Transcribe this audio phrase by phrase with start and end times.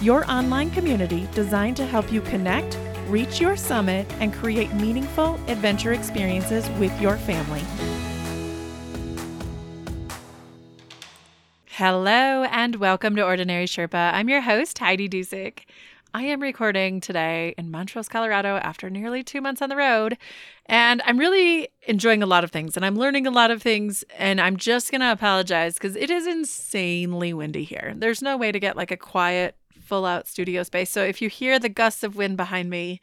[0.00, 2.78] your online community designed to help you connect,
[3.08, 7.62] reach your summit, and create meaningful adventure experiences with your family.
[11.66, 14.14] Hello, and welcome to Ordinary Sherpa.
[14.14, 15.60] I'm your host, Heidi Dusick.
[16.12, 20.18] I am recording today in Montrose, Colorado after nearly two months on the road.
[20.66, 24.02] And I'm really enjoying a lot of things and I'm learning a lot of things.
[24.18, 27.94] And I'm just going to apologize because it is insanely windy here.
[27.96, 29.54] There's no way to get like a quiet,
[29.90, 30.88] full out studio space.
[30.88, 33.00] So if you hear the gusts of wind behind me,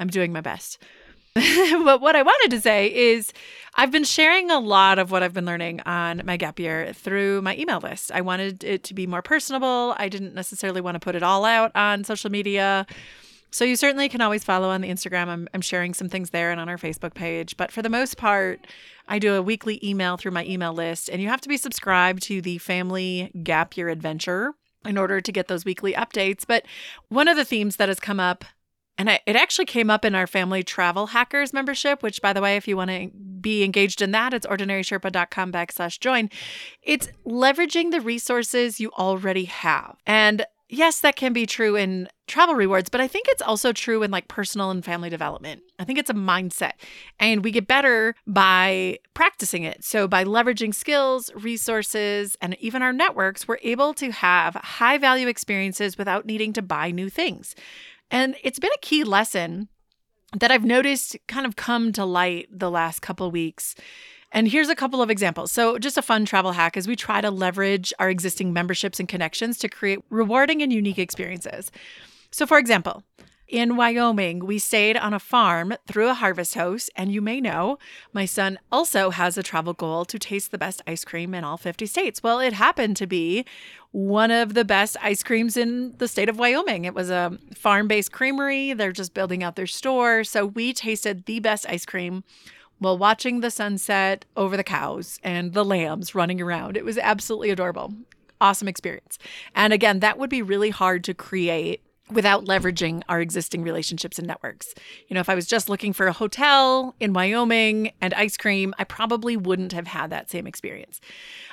[0.00, 0.82] I'm doing my best.
[1.34, 3.32] but what I wanted to say is
[3.76, 7.42] I've been sharing a lot of what I've been learning on my gap year through
[7.42, 8.10] my email list.
[8.10, 9.94] I wanted it to be more personable.
[9.98, 12.86] I didn't necessarily want to put it all out on social media.
[13.52, 15.28] So you certainly can always follow on the Instagram.
[15.28, 17.56] I'm, I'm sharing some things there and on our Facebook page.
[17.56, 18.66] But for the most part,
[19.06, 22.22] I do a weekly email through my email list, and you have to be subscribed
[22.24, 24.54] to the Family Gap Year Adventure
[24.86, 26.44] in order to get those weekly updates.
[26.46, 26.64] But
[27.08, 28.44] one of the themes that has come up
[28.98, 32.40] and I, it actually came up in our family travel hackers membership, which, by the
[32.40, 36.30] way, if you want to be engaged in that, it's ordinarysherpa.com backslash join.
[36.82, 39.96] It's leveraging the resources you already have.
[40.06, 44.02] And yes, that can be true in travel rewards, but I think it's also true
[44.02, 45.62] in like personal and family development.
[45.78, 46.72] I think it's a mindset
[47.20, 49.84] and we get better by practicing it.
[49.84, 55.28] So by leveraging skills, resources, and even our networks, we're able to have high value
[55.28, 57.54] experiences without needing to buy new things.
[58.10, 59.68] And it's been a key lesson
[60.38, 63.74] that I've noticed kind of come to light the last couple weeks.
[64.32, 65.52] And here's a couple of examples.
[65.52, 69.08] So, just a fun travel hack is we try to leverage our existing memberships and
[69.08, 71.70] connections to create rewarding and unique experiences.
[72.30, 73.02] So, for example,
[73.48, 77.78] in Wyoming, we stayed on a farm through a harvest host, and you may know
[78.12, 81.56] my son also has a travel goal to taste the best ice cream in all
[81.56, 82.24] 50 states.
[82.24, 83.44] Well, it happened to be
[83.92, 86.84] one of the best ice creams in the state of Wyoming.
[86.86, 88.72] It was a farm based creamery.
[88.72, 90.24] They're just building out their store.
[90.24, 92.24] So we tasted the best ice cream
[92.78, 96.76] while watching the sunset over the cows and the lambs running around.
[96.76, 97.94] It was absolutely adorable.
[98.40, 99.18] Awesome experience.
[99.54, 104.28] And again, that would be really hard to create without leveraging our existing relationships and
[104.28, 104.74] networks.
[105.08, 108.74] You know, if I was just looking for a hotel in Wyoming and ice cream,
[108.78, 111.00] I probably wouldn't have had that same experience.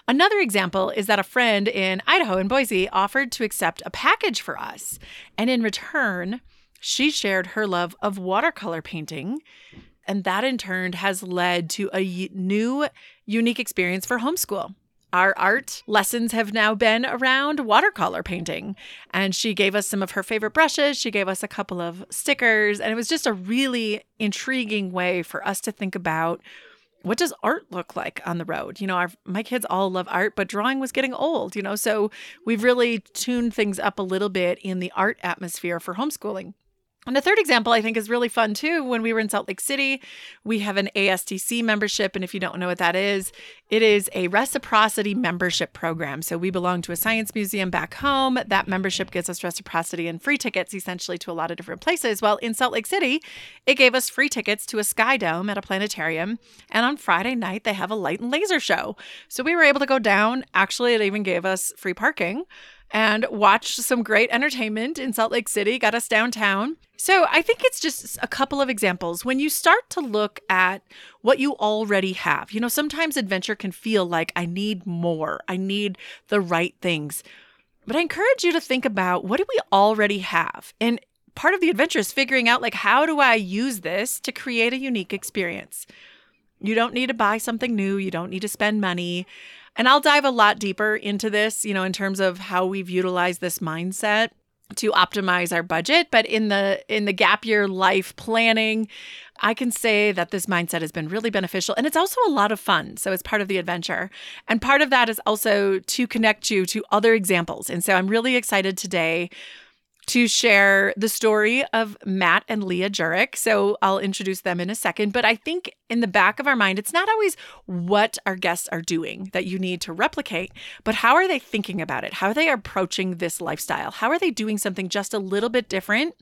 [0.07, 4.41] Another example is that a friend in Idaho in Boise offered to accept a package
[4.41, 4.99] for us.
[5.37, 6.41] And in return,
[6.79, 9.41] she shared her love of watercolor painting.
[10.05, 12.87] And that in turn has led to a new,
[13.25, 14.75] unique experience for homeschool
[15.13, 18.75] our art lessons have now been around watercolor painting.
[19.11, 20.97] And she gave us some of her favorite brushes.
[20.97, 22.79] She gave us a couple of stickers.
[22.79, 26.41] And it was just a really intriguing way for us to think about
[27.03, 28.81] what does art look like on the road?
[28.81, 31.75] You know, our, my kids all love art, but drawing was getting old, you know,
[31.75, 32.09] so
[32.45, 36.53] we've really tuned things up a little bit in the art atmosphere for homeschooling.
[37.05, 38.83] And the third example I think is really fun too.
[38.83, 40.01] When we were in Salt Lake City,
[40.43, 42.15] we have an ASTC membership.
[42.15, 43.31] And if you don't know what that is,
[43.69, 46.21] it is a reciprocity membership program.
[46.21, 48.39] So we belong to a science museum back home.
[48.47, 52.21] That membership gives us reciprocity and free tickets essentially to a lot of different places.
[52.21, 53.21] Well, in Salt Lake City,
[53.65, 56.39] it gave us free tickets to a sky dome at a planetarium.
[56.69, 58.95] And on Friday night, they have a light and laser show.
[59.27, 60.45] So we were able to go down.
[60.53, 62.45] Actually, it even gave us free parking
[62.93, 66.77] and watched some great entertainment in Salt Lake City, got us downtown.
[66.95, 69.25] So I think it's just a couple of examples.
[69.25, 70.83] When you start to look at
[71.21, 75.57] what you already have, you know, sometimes adventure can feel like I need more, I
[75.57, 77.23] need the right things.
[77.87, 80.73] But I encourage you to think about what do we already have?
[80.79, 81.01] And
[81.35, 84.71] part of the adventure is figuring out like how do I use this to create
[84.71, 85.87] a unique experience?
[86.61, 89.25] You don't need to buy something new, you don't need to spend money.
[89.75, 92.89] And I'll dive a lot deeper into this, you know, in terms of how we've
[92.89, 94.29] utilized this mindset
[94.75, 96.07] to optimize our budget.
[96.11, 98.87] But in the in the gap year life planning
[99.41, 101.75] i can say that this mindset has been really beneficial.
[101.75, 102.97] And it's also a lot of fun.
[102.97, 104.09] So it's part of the adventure.
[104.47, 107.69] And part of that is also to connect you to other examples.
[107.69, 109.29] And so i'm really excited today
[110.07, 113.35] to share the story of Matt and Leah Jurek.
[113.35, 115.13] So I'll introduce them in a second.
[115.13, 118.67] But I think in the back of our mind, it's not always what our guests
[118.69, 120.51] are doing that you need to replicate,
[120.83, 122.13] but how are they thinking about it?
[122.15, 123.91] How are they approaching this lifestyle?
[123.91, 126.15] How are they doing something just a little bit different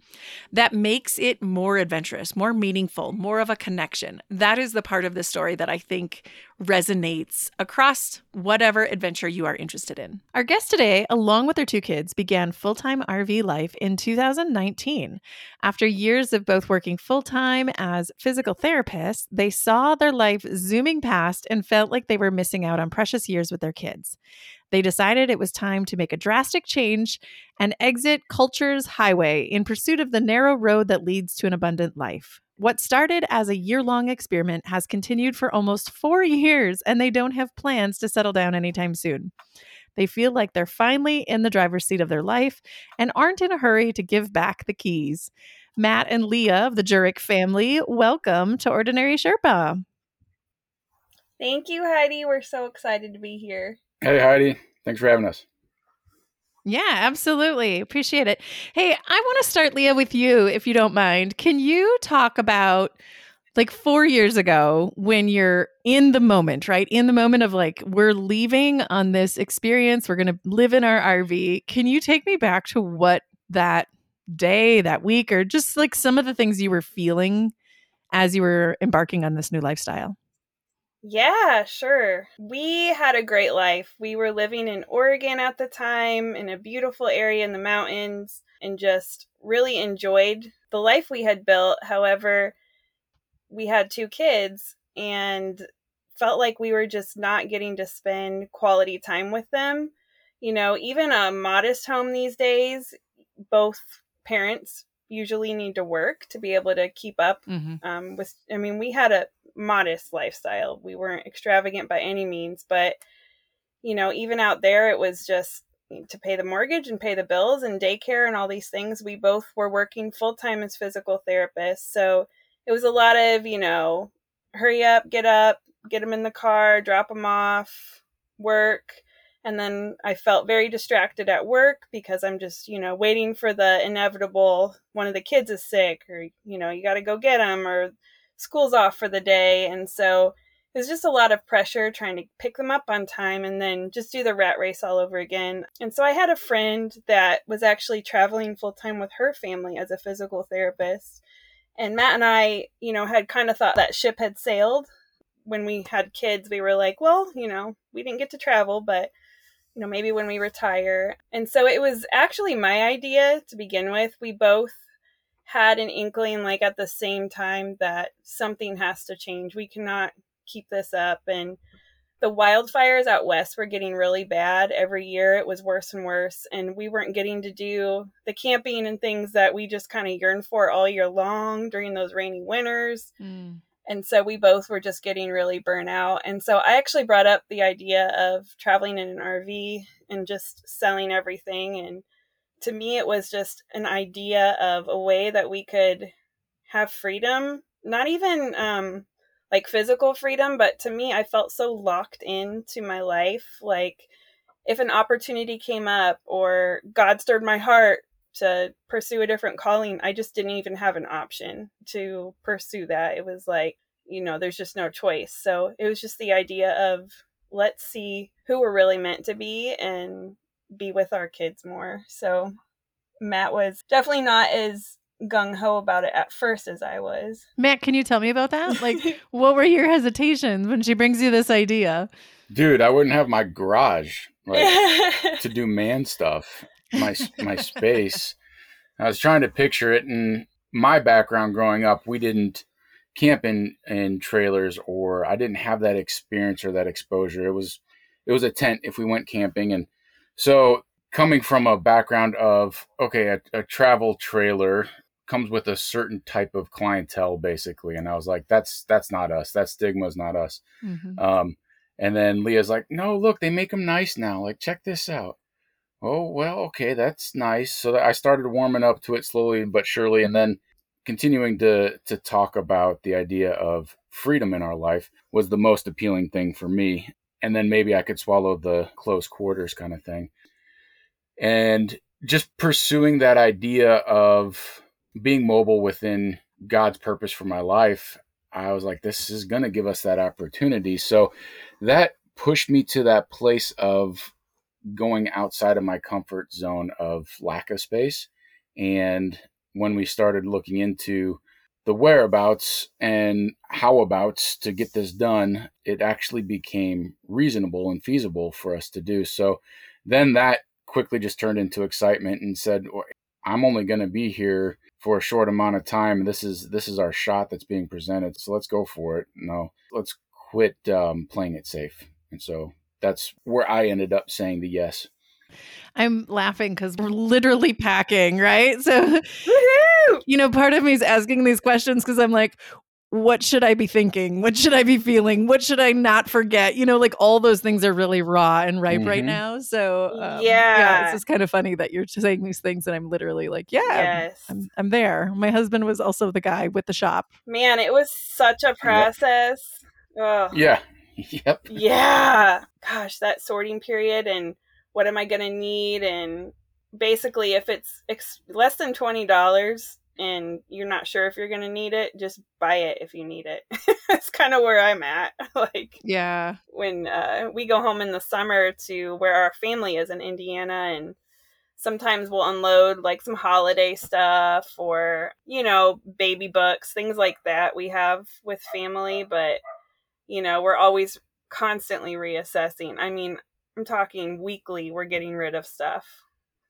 [0.51, 4.21] that makes it more adventurous, more meaningful, more of a connection?
[4.29, 6.29] That is the part of the story that I think
[6.61, 10.21] resonates across whatever adventure you are interested in.
[10.35, 15.19] Our guest today, along with their two kids, began full time RV life in 2019.
[15.63, 21.01] After years of both working full time as physical therapists, they saw their life zooming
[21.01, 24.17] past and felt like they were missing out on precious years with their kids.
[24.71, 27.19] They decided it was time to make a drastic change
[27.59, 31.97] and exit culture's highway in pursuit of the narrow road that leads to an abundant
[31.97, 32.39] life.
[32.61, 37.09] What started as a year long experiment has continued for almost four years, and they
[37.09, 39.31] don't have plans to settle down anytime soon.
[39.97, 42.61] They feel like they're finally in the driver's seat of their life
[42.99, 45.31] and aren't in a hurry to give back the keys.
[45.75, 49.83] Matt and Leah of the Jurek family, welcome to Ordinary Sherpa.
[51.39, 52.25] Thank you, Heidi.
[52.25, 53.79] We're so excited to be here.
[54.01, 54.59] Hey, Heidi.
[54.85, 55.47] Thanks for having us.
[56.63, 57.81] Yeah, absolutely.
[57.81, 58.39] Appreciate it.
[58.73, 61.37] Hey, I want to start, Leah, with you, if you don't mind.
[61.37, 62.91] Can you talk about
[63.55, 66.87] like four years ago when you're in the moment, right?
[66.91, 70.83] In the moment of like, we're leaving on this experience, we're going to live in
[70.83, 71.61] our RV.
[71.61, 73.87] Can you take me back to what that
[74.35, 77.51] day, that week, or just like some of the things you were feeling
[78.13, 80.17] as you were embarking on this new lifestyle?
[81.03, 82.27] Yeah, sure.
[82.38, 83.95] We had a great life.
[83.98, 88.44] We were living in Oregon at the time in a beautiful area in the mountains
[88.62, 91.80] and just really enjoyed the life we had built.
[91.81, 92.53] However,
[93.50, 95.65] we had two kids and
[96.15, 99.92] felt like we were just not getting to spend quality time with them.
[100.42, 102.94] You know, even a modest home these days,
[103.51, 103.80] both
[104.25, 107.75] parents usually need to work to be able to keep up mm-hmm.
[107.87, 108.33] um, with.
[108.51, 110.79] I mean, we had a modest lifestyle.
[110.81, 112.95] We weren't extravagant by any means, but
[113.83, 115.63] you know, even out there, it was just
[116.09, 119.03] to pay the mortgage and pay the bills and daycare and all these things.
[119.03, 121.91] We both were working full time as physical therapists.
[121.91, 122.27] So
[122.65, 124.11] it was a lot of, you know,
[124.53, 125.59] hurry up, get up,
[125.89, 128.01] get them in the car, drop them off,
[128.37, 128.93] work.
[129.43, 133.53] And then I felt very distracted at work because I'm just, you know, waiting for
[133.53, 137.17] the inevitable one of the kids is sick or, you know, you got to go
[137.17, 137.91] get them or
[138.38, 139.65] school's off for the day.
[139.65, 140.35] And so
[140.73, 143.59] it was just a lot of pressure trying to pick them up on time and
[143.59, 145.65] then just do the rat race all over again.
[145.79, 149.77] And so I had a friend that was actually traveling full time with her family
[149.77, 151.21] as a physical therapist.
[151.79, 154.85] And Matt and I, you know, had kind of thought that ship had sailed.
[155.43, 158.79] When we had kids, we were like, well, you know, we didn't get to travel,
[158.79, 159.09] but,
[159.75, 161.18] you know, maybe when we retire.
[161.31, 164.15] And so it was actually my idea to begin with.
[164.19, 164.73] We both
[165.44, 169.56] had an inkling like at the same time that something has to change.
[169.56, 170.13] We cannot
[170.45, 171.57] keep this up and
[172.21, 175.38] the wildfires out west were getting really bad every year.
[175.38, 179.31] It was worse and worse and we weren't getting to do the camping and things
[179.31, 183.12] that we just kind of yearned for all year long during those rainy winters.
[183.19, 183.62] Mm.
[183.87, 186.21] And so we both were just getting really burnt out.
[186.23, 190.67] And so I actually brought up the idea of traveling in an RV and just
[190.67, 192.03] selling everything and
[192.61, 196.11] to me, it was just an idea of a way that we could
[196.71, 199.05] have freedom, not even um,
[199.51, 203.45] like physical freedom, but to me, I felt so locked into my life.
[203.61, 203.97] Like,
[204.65, 208.01] if an opportunity came up or God stirred my heart
[208.35, 213.17] to pursue a different calling, I just didn't even have an option to pursue that.
[213.17, 215.33] It was like, you know, there's just no choice.
[215.33, 217.11] So it was just the idea of
[217.51, 220.35] let's see who we're really meant to be and
[220.75, 222.03] be with our kids more.
[222.07, 222.53] So
[223.19, 227.45] Matt was definitely not as gung ho about it at first as I was.
[227.57, 228.81] Matt, can you tell me about that?
[228.81, 228.97] Like,
[229.31, 232.09] what were your hesitations when she brings you this idea?
[232.51, 236.65] Dude, I wouldn't have my garage like, to do man stuff.
[236.93, 238.36] My my space.
[239.00, 242.65] I was trying to picture it, and my background growing up, we didn't
[243.15, 247.48] camp in in trailers, or I didn't have that experience or that exposure.
[247.48, 247.79] It was
[248.25, 249.88] it was a tent if we went camping, and
[250.36, 254.88] so coming from a background of okay, a, a travel trailer
[255.31, 259.31] comes with a certain type of clientele basically and i was like that's that's not
[259.31, 261.17] us that stigma's not us mm-hmm.
[261.17, 261.55] um,
[261.98, 265.38] and then leah's like no look they make them nice now like check this out
[266.01, 270.24] oh well okay that's nice so i started warming up to it slowly but surely
[270.24, 270.58] and then
[271.05, 275.88] continuing to to talk about the idea of freedom in our life was the most
[275.88, 280.03] appealing thing for me and then maybe I could swallow the close quarters kind of
[280.03, 280.29] thing.
[281.39, 284.84] And just pursuing that idea of
[285.20, 288.17] being mobile within God's purpose for my life,
[288.53, 290.98] I was like, this is going to give us that opportunity.
[290.98, 291.34] So
[291.81, 294.34] that pushed me to that place of
[294.95, 298.27] going outside of my comfort zone of lack of space.
[298.77, 299.38] And
[299.73, 301.39] when we started looking into
[301.85, 308.75] the whereabouts and howabouts to get this done, it actually became reasonable and feasible for
[308.75, 309.25] us to do.
[309.25, 309.61] So
[310.05, 312.85] then that quickly just turned into excitement and said,
[313.45, 316.25] I'm only going to be here for a short amount of time.
[316.25, 318.39] This is this is our shot that's being presented.
[318.39, 319.27] So let's go for it.
[319.35, 320.15] No, let's
[320.51, 322.05] quit um, playing it safe.
[322.31, 325.08] And so that's where I ended up saying the yes.
[325.96, 328.79] I'm laughing because we're literally packing, right?
[328.81, 329.20] So,
[330.25, 332.58] you know, part of me is asking these questions because I'm like,
[333.10, 334.41] what should I be thinking?
[334.41, 335.46] What should I be feeling?
[335.46, 336.75] What should I not forget?
[336.75, 339.08] You know, like all those things are really raw and ripe mm-hmm.
[339.08, 339.60] right now.
[339.60, 340.77] So um, yeah.
[340.77, 343.74] yeah, it's just kind of funny that you're saying these things, and I'm literally like,
[343.74, 344.41] yeah, yes.
[344.48, 345.34] I'm, I'm there.
[345.36, 347.25] My husband was also the guy with the shop.
[347.46, 349.60] Man, it was such a process.
[350.15, 350.51] Yep.
[350.53, 350.79] Yeah.
[351.46, 351.68] Yep.
[351.70, 352.63] Yeah.
[352.89, 354.56] Gosh, that sorting period and
[354.94, 356.53] what am I going to need and
[356.98, 361.70] basically if it's ex- less than $20 and you're not sure if you're going to
[361.70, 363.63] need it, just buy it if you need it.
[364.10, 365.34] That's kind of where I'm at.
[365.56, 366.58] like, yeah.
[366.68, 370.94] When uh, we go home in the summer to where our family is in Indiana,
[370.96, 371.15] and
[371.75, 377.75] sometimes we'll unload like some holiday stuff or, you know, baby books, things like that
[377.75, 379.25] we have with family.
[379.27, 379.60] But,
[380.31, 381.19] you know, we're always
[381.50, 382.95] constantly reassessing.
[383.00, 383.38] I mean,
[383.77, 386.07] I'm talking weekly, we're getting rid of stuff.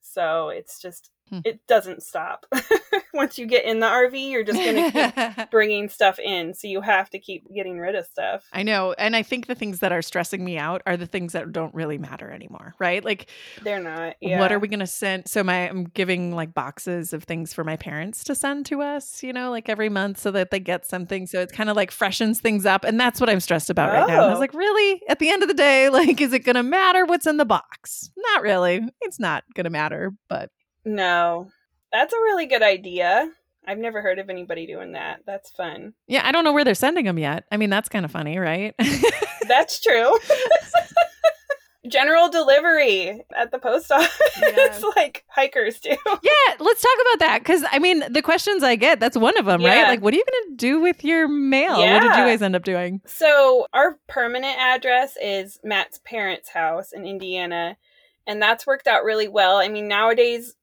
[0.01, 1.10] So it's just.
[1.31, 1.39] Hmm.
[1.45, 2.45] it doesn't stop.
[3.13, 6.53] Once you get in the RV, you're just going to keep bringing stuff in.
[6.53, 8.45] So you have to keep getting rid of stuff.
[8.51, 8.93] I know.
[8.97, 11.73] And I think the things that are stressing me out are the things that don't
[11.73, 13.03] really matter anymore, right?
[13.03, 13.29] Like
[13.63, 14.15] they're not.
[14.19, 14.39] Yeah.
[14.39, 15.29] What are we going to send?
[15.29, 19.23] So my I'm giving like boxes of things for my parents to send to us,
[19.23, 21.27] you know, like every month so that they get something.
[21.27, 22.83] So it's kind of like freshens things up.
[22.83, 23.93] And that's what I'm stressed about oh.
[23.93, 24.25] right now.
[24.25, 24.39] I was oh.
[24.39, 25.01] like, really?
[25.07, 27.45] At the end of the day, like, is it going to matter what's in the
[27.45, 28.11] box?
[28.17, 28.81] Not really.
[29.01, 30.49] It's not going to matter, but
[30.85, 31.49] no.
[31.91, 33.29] That's a really good idea.
[33.67, 35.21] I've never heard of anybody doing that.
[35.25, 35.93] That's fun.
[36.07, 37.45] Yeah, I don't know where they're sending them yet.
[37.51, 38.73] I mean, that's kind of funny, right?
[39.47, 40.17] that's true.
[41.87, 44.79] General delivery at the post office, yeah.
[44.95, 45.89] like hikers do.
[45.89, 49.45] Yeah, let's talk about that because I mean, the questions I get, that's one of
[49.45, 49.81] them, yeah.
[49.81, 49.87] right?
[49.89, 51.79] Like, what are you going to do with your mail?
[51.79, 51.95] Yeah.
[51.95, 53.01] What did you guys end up doing?
[53.05, 57.77] So, our permanent address is Matt's parents' house in Indiana,
[58.27, 59.57] and that's worked out really well.
[59.57, 60.55] I mean, nowadays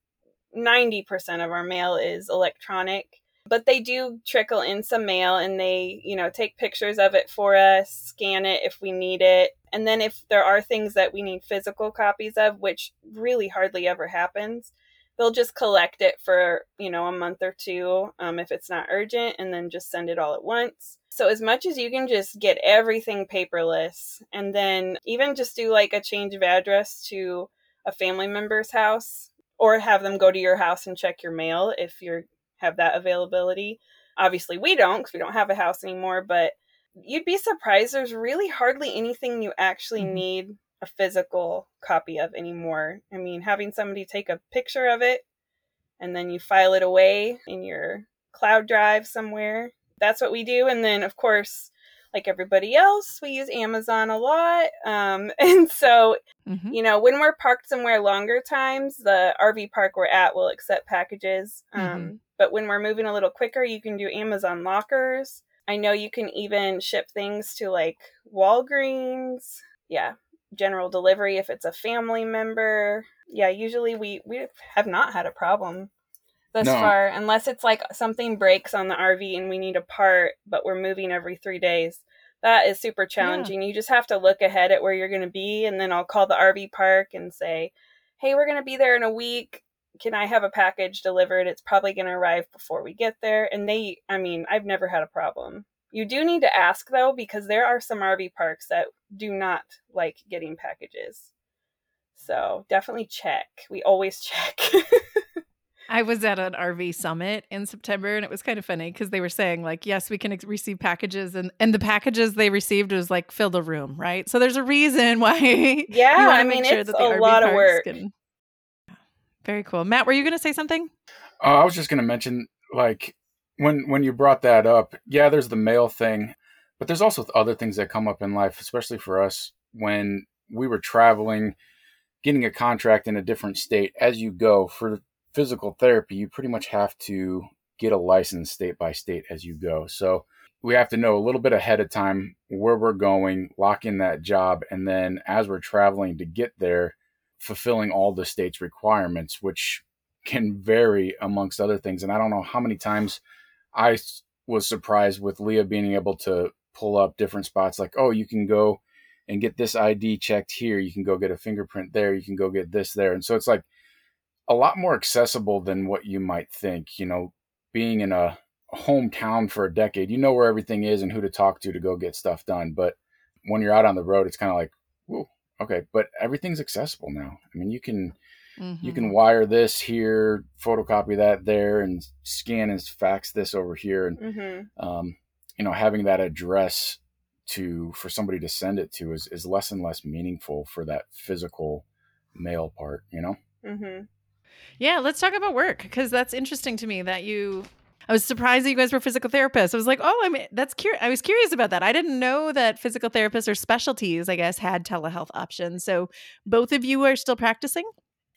[0.59, 6.00] 90% of our mail is electronic but they do trickle in some mail and they
[6.05, 9.53] you know take pictures of it for us scan it if we need it.
[9.73, 13.87] And then if there are things that we need physical copies of which really hardly
[13.87, 14.73] ever happens
[15.19, 18.87] they'll just collect it for you know a month or two um, if it's not
[18.91, 20.99] urgent and then just send it all at once.
[21.11, 25.73] So as much as you can just get everything paperless and then even just do
[25.73, 27.49] like a change of address to
[27.85, 29.28] a family member's house
[29.59, 32.25] or have them go to your house and check your mail if you
[32.59, 33.81] have that availability.
[34.17, 36.53] Obviously, we don't because we don't have a house anymore, but
[36.95, 40.15] you'd be surprised there's really hardly anything you actually mm-hmm.
[40.15, 43.00] need a physical copy of anymore.
[43.12, 45.23] I mean, having somebody take a picture of it
[46.00, 49.73] and then you file it away in your cloud drive somewhere.
[50.00, 50.69] That's what we do.
[50.69, 51.71] And then, of course,
[52.15, 54.67] like everybody else, we use Amazon a lot.
[54.87, 56.17] Um, and so,
[56.49, 56.73] mm-hmm.
[56.73, 60.87] you know, when we're parked somewhere longer times, the RV park we're at will accept
[60.87, 61.62] packages.
[61.73, 62.15] Um, mm-hmm.
[62.38, 65.43] But when we're moving a little quicker, you can do Amazon lockers.
[65.67, 67.99] I know you can even ship things to like
[68.35, 69.59] Walgreens.
[69.88, 70.12] Yeah,
[70.55, 73.05] general delivery if it's a family member.
[73.31, 75.91] Yeah, usually we we have not had a problem
[76.59, 76.81] thus no.
[76.81, 80.65] far, unless it's like something breaks on the RV and we need a part, but
[80.65, 82.00] we're moving every three days.
[82.43, 83.62] That is super challenging.
[83.62, 83.69] Yeah.
[83.69, 86.05] You just have to look ahead at where you're going to be, and then I'll
[86.05, 87.73] call the RV park and say,
[88.21, 89.62] "Hey, we're going to be there in a week.
[90.00, 91.47] Can I have a package delivered?
[91.47, 94.88] It's probably going to arrive before we get there." And they, I mean, I've never
[94.88, 95.65] had a problem.
[95.91, 98.87] You do need to ask though, because there are some RV parks that
[99.17, 99.62] do not
[99.93, 101.33] like getting packages.
[102.15, 103.47] So definitely check.
[103.71, 104.61] We always check.
[105.88, 109.09] I was at an RV summit in September and it was kind of funny because
[109.09, 112.50] they were saying like, yes, we can ex- receive packages and, and the packages they
[112.50, 114.28] received was like fill the room, right?
[114.28, 117.85] So there's a reason why yeah, I mean, sure it's a RV lot of work.
[117.85, 118.12] Can...
[119.47, 119.85] Very cool.
[119.85, 120.88] Matt, were you going to say something?
[121.42, 123.14] Uh, I was just going to mention like
[123.57, 126.35] when, when you brought that up, yeah, there's the mail thing,
[126.78, 130.66] but there's also other things that come up in life, especially for us when we
[130.66, 131.54] were traveling
[132.23, 135.00] getting a contract in a different state as you go for
[135.38, 137.45] physical therapy, you pretty much have to
[137.78, 139.87] get a license state by state as you go.
[139.87, 140.25] So
[140.62, 143.99] we have to know a little bit ahead of time where we're going, lock in
[143.99, 146.97] that job, and then as we're traveling to get there,
[147.38, 149.85] fulfilling all the state's requirements, which
[150.25, 152.02] can vary amongst other things.
[152.02, 153.21] And I don't know how many times
[153.73, 153.97] I
[154.49, 158.45] was surprised with Leah being able to pull up different spots like, oh, you can
[158.49, 158.80] go
[159.28, 160.80] and get this ID checked here.
[160.80, 162.12] You can go get a fingerprint there.
[162.12, 163.12] You can go get this there.
[163.12, 163.62] And so it's like
[164.49, 166.99] a lot more accessible than what you might think.
[166.99, 167.33] You know,
[167.73, 168.38] being in a
[168.75, 171.81] hometown for a decade, you know where everything is and who to talk to to
[171.81, 172.73] go get stuff done.
[172.73, 172.95] But
[173.47, 174.73] when you're out on the road, it's kind of like,
[175.07, 175.28] whoa,
[175.61, 175.83] okay.
[175.93, 177.38] But everything's accessible now.
[177.45, 178.14] I mean, you can.
[178.59, 178.85] Mm-hmm.
[178.85, 179.12] You can mm-hmm.
[179.12, 184.09] wire this here, photocopy that there, and scan and fax this over here.
[184.09, 184.85] And mm-hmm.
[184.85, 185.17] um,
[185.57, 186.99] you know, having that address
[187.49, 191.07] to for somebody to send it to is, is less and less meaningful for that
[191.12, 191.85] physical
[192.35, 193.37] mail part, you know?
[193.64, 194.05] Mm-hmm.
[194.79, 197.65] Yeah, let's talk about work because that's interesting to me that you.
[198.09, 199.75] I was surprised that you guys were physical therapists.
[199.75, 201.03] I was like, oh, I mean, that's curious.
[201.03, 201.83] I was curious about that.
[201.83, 205.85] I didn't know that physical therapists or specialties, I guess, had telehealth options.
[205.85, 206.09] So
[206.47, 207.85] both of you are still practicing?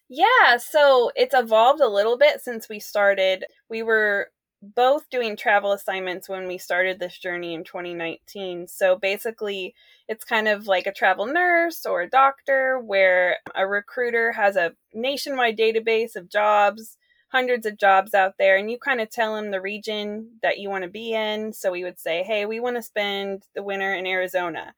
[0.10, 3.46] Yeah, so it's evolved a little bit since we started.
[3.70, 4.28] We were
[4.62, 8.68] both doing travel assignments when we started this journey in 2019.
[8.68, 9.74] So basically,
[10.08, 14.74] it's kind of like a travel nurse or a doctor where a recruiter has a
[14.94, 16.98] nationwide database of jobs,
[17.30, 20.70] hundreds of jobs out there, and you kind of tell them the region that you
[20.70, 21.54] want to be in.
[21.54, 24.76] So we would say, hey, we want to spend the winter in Arizona.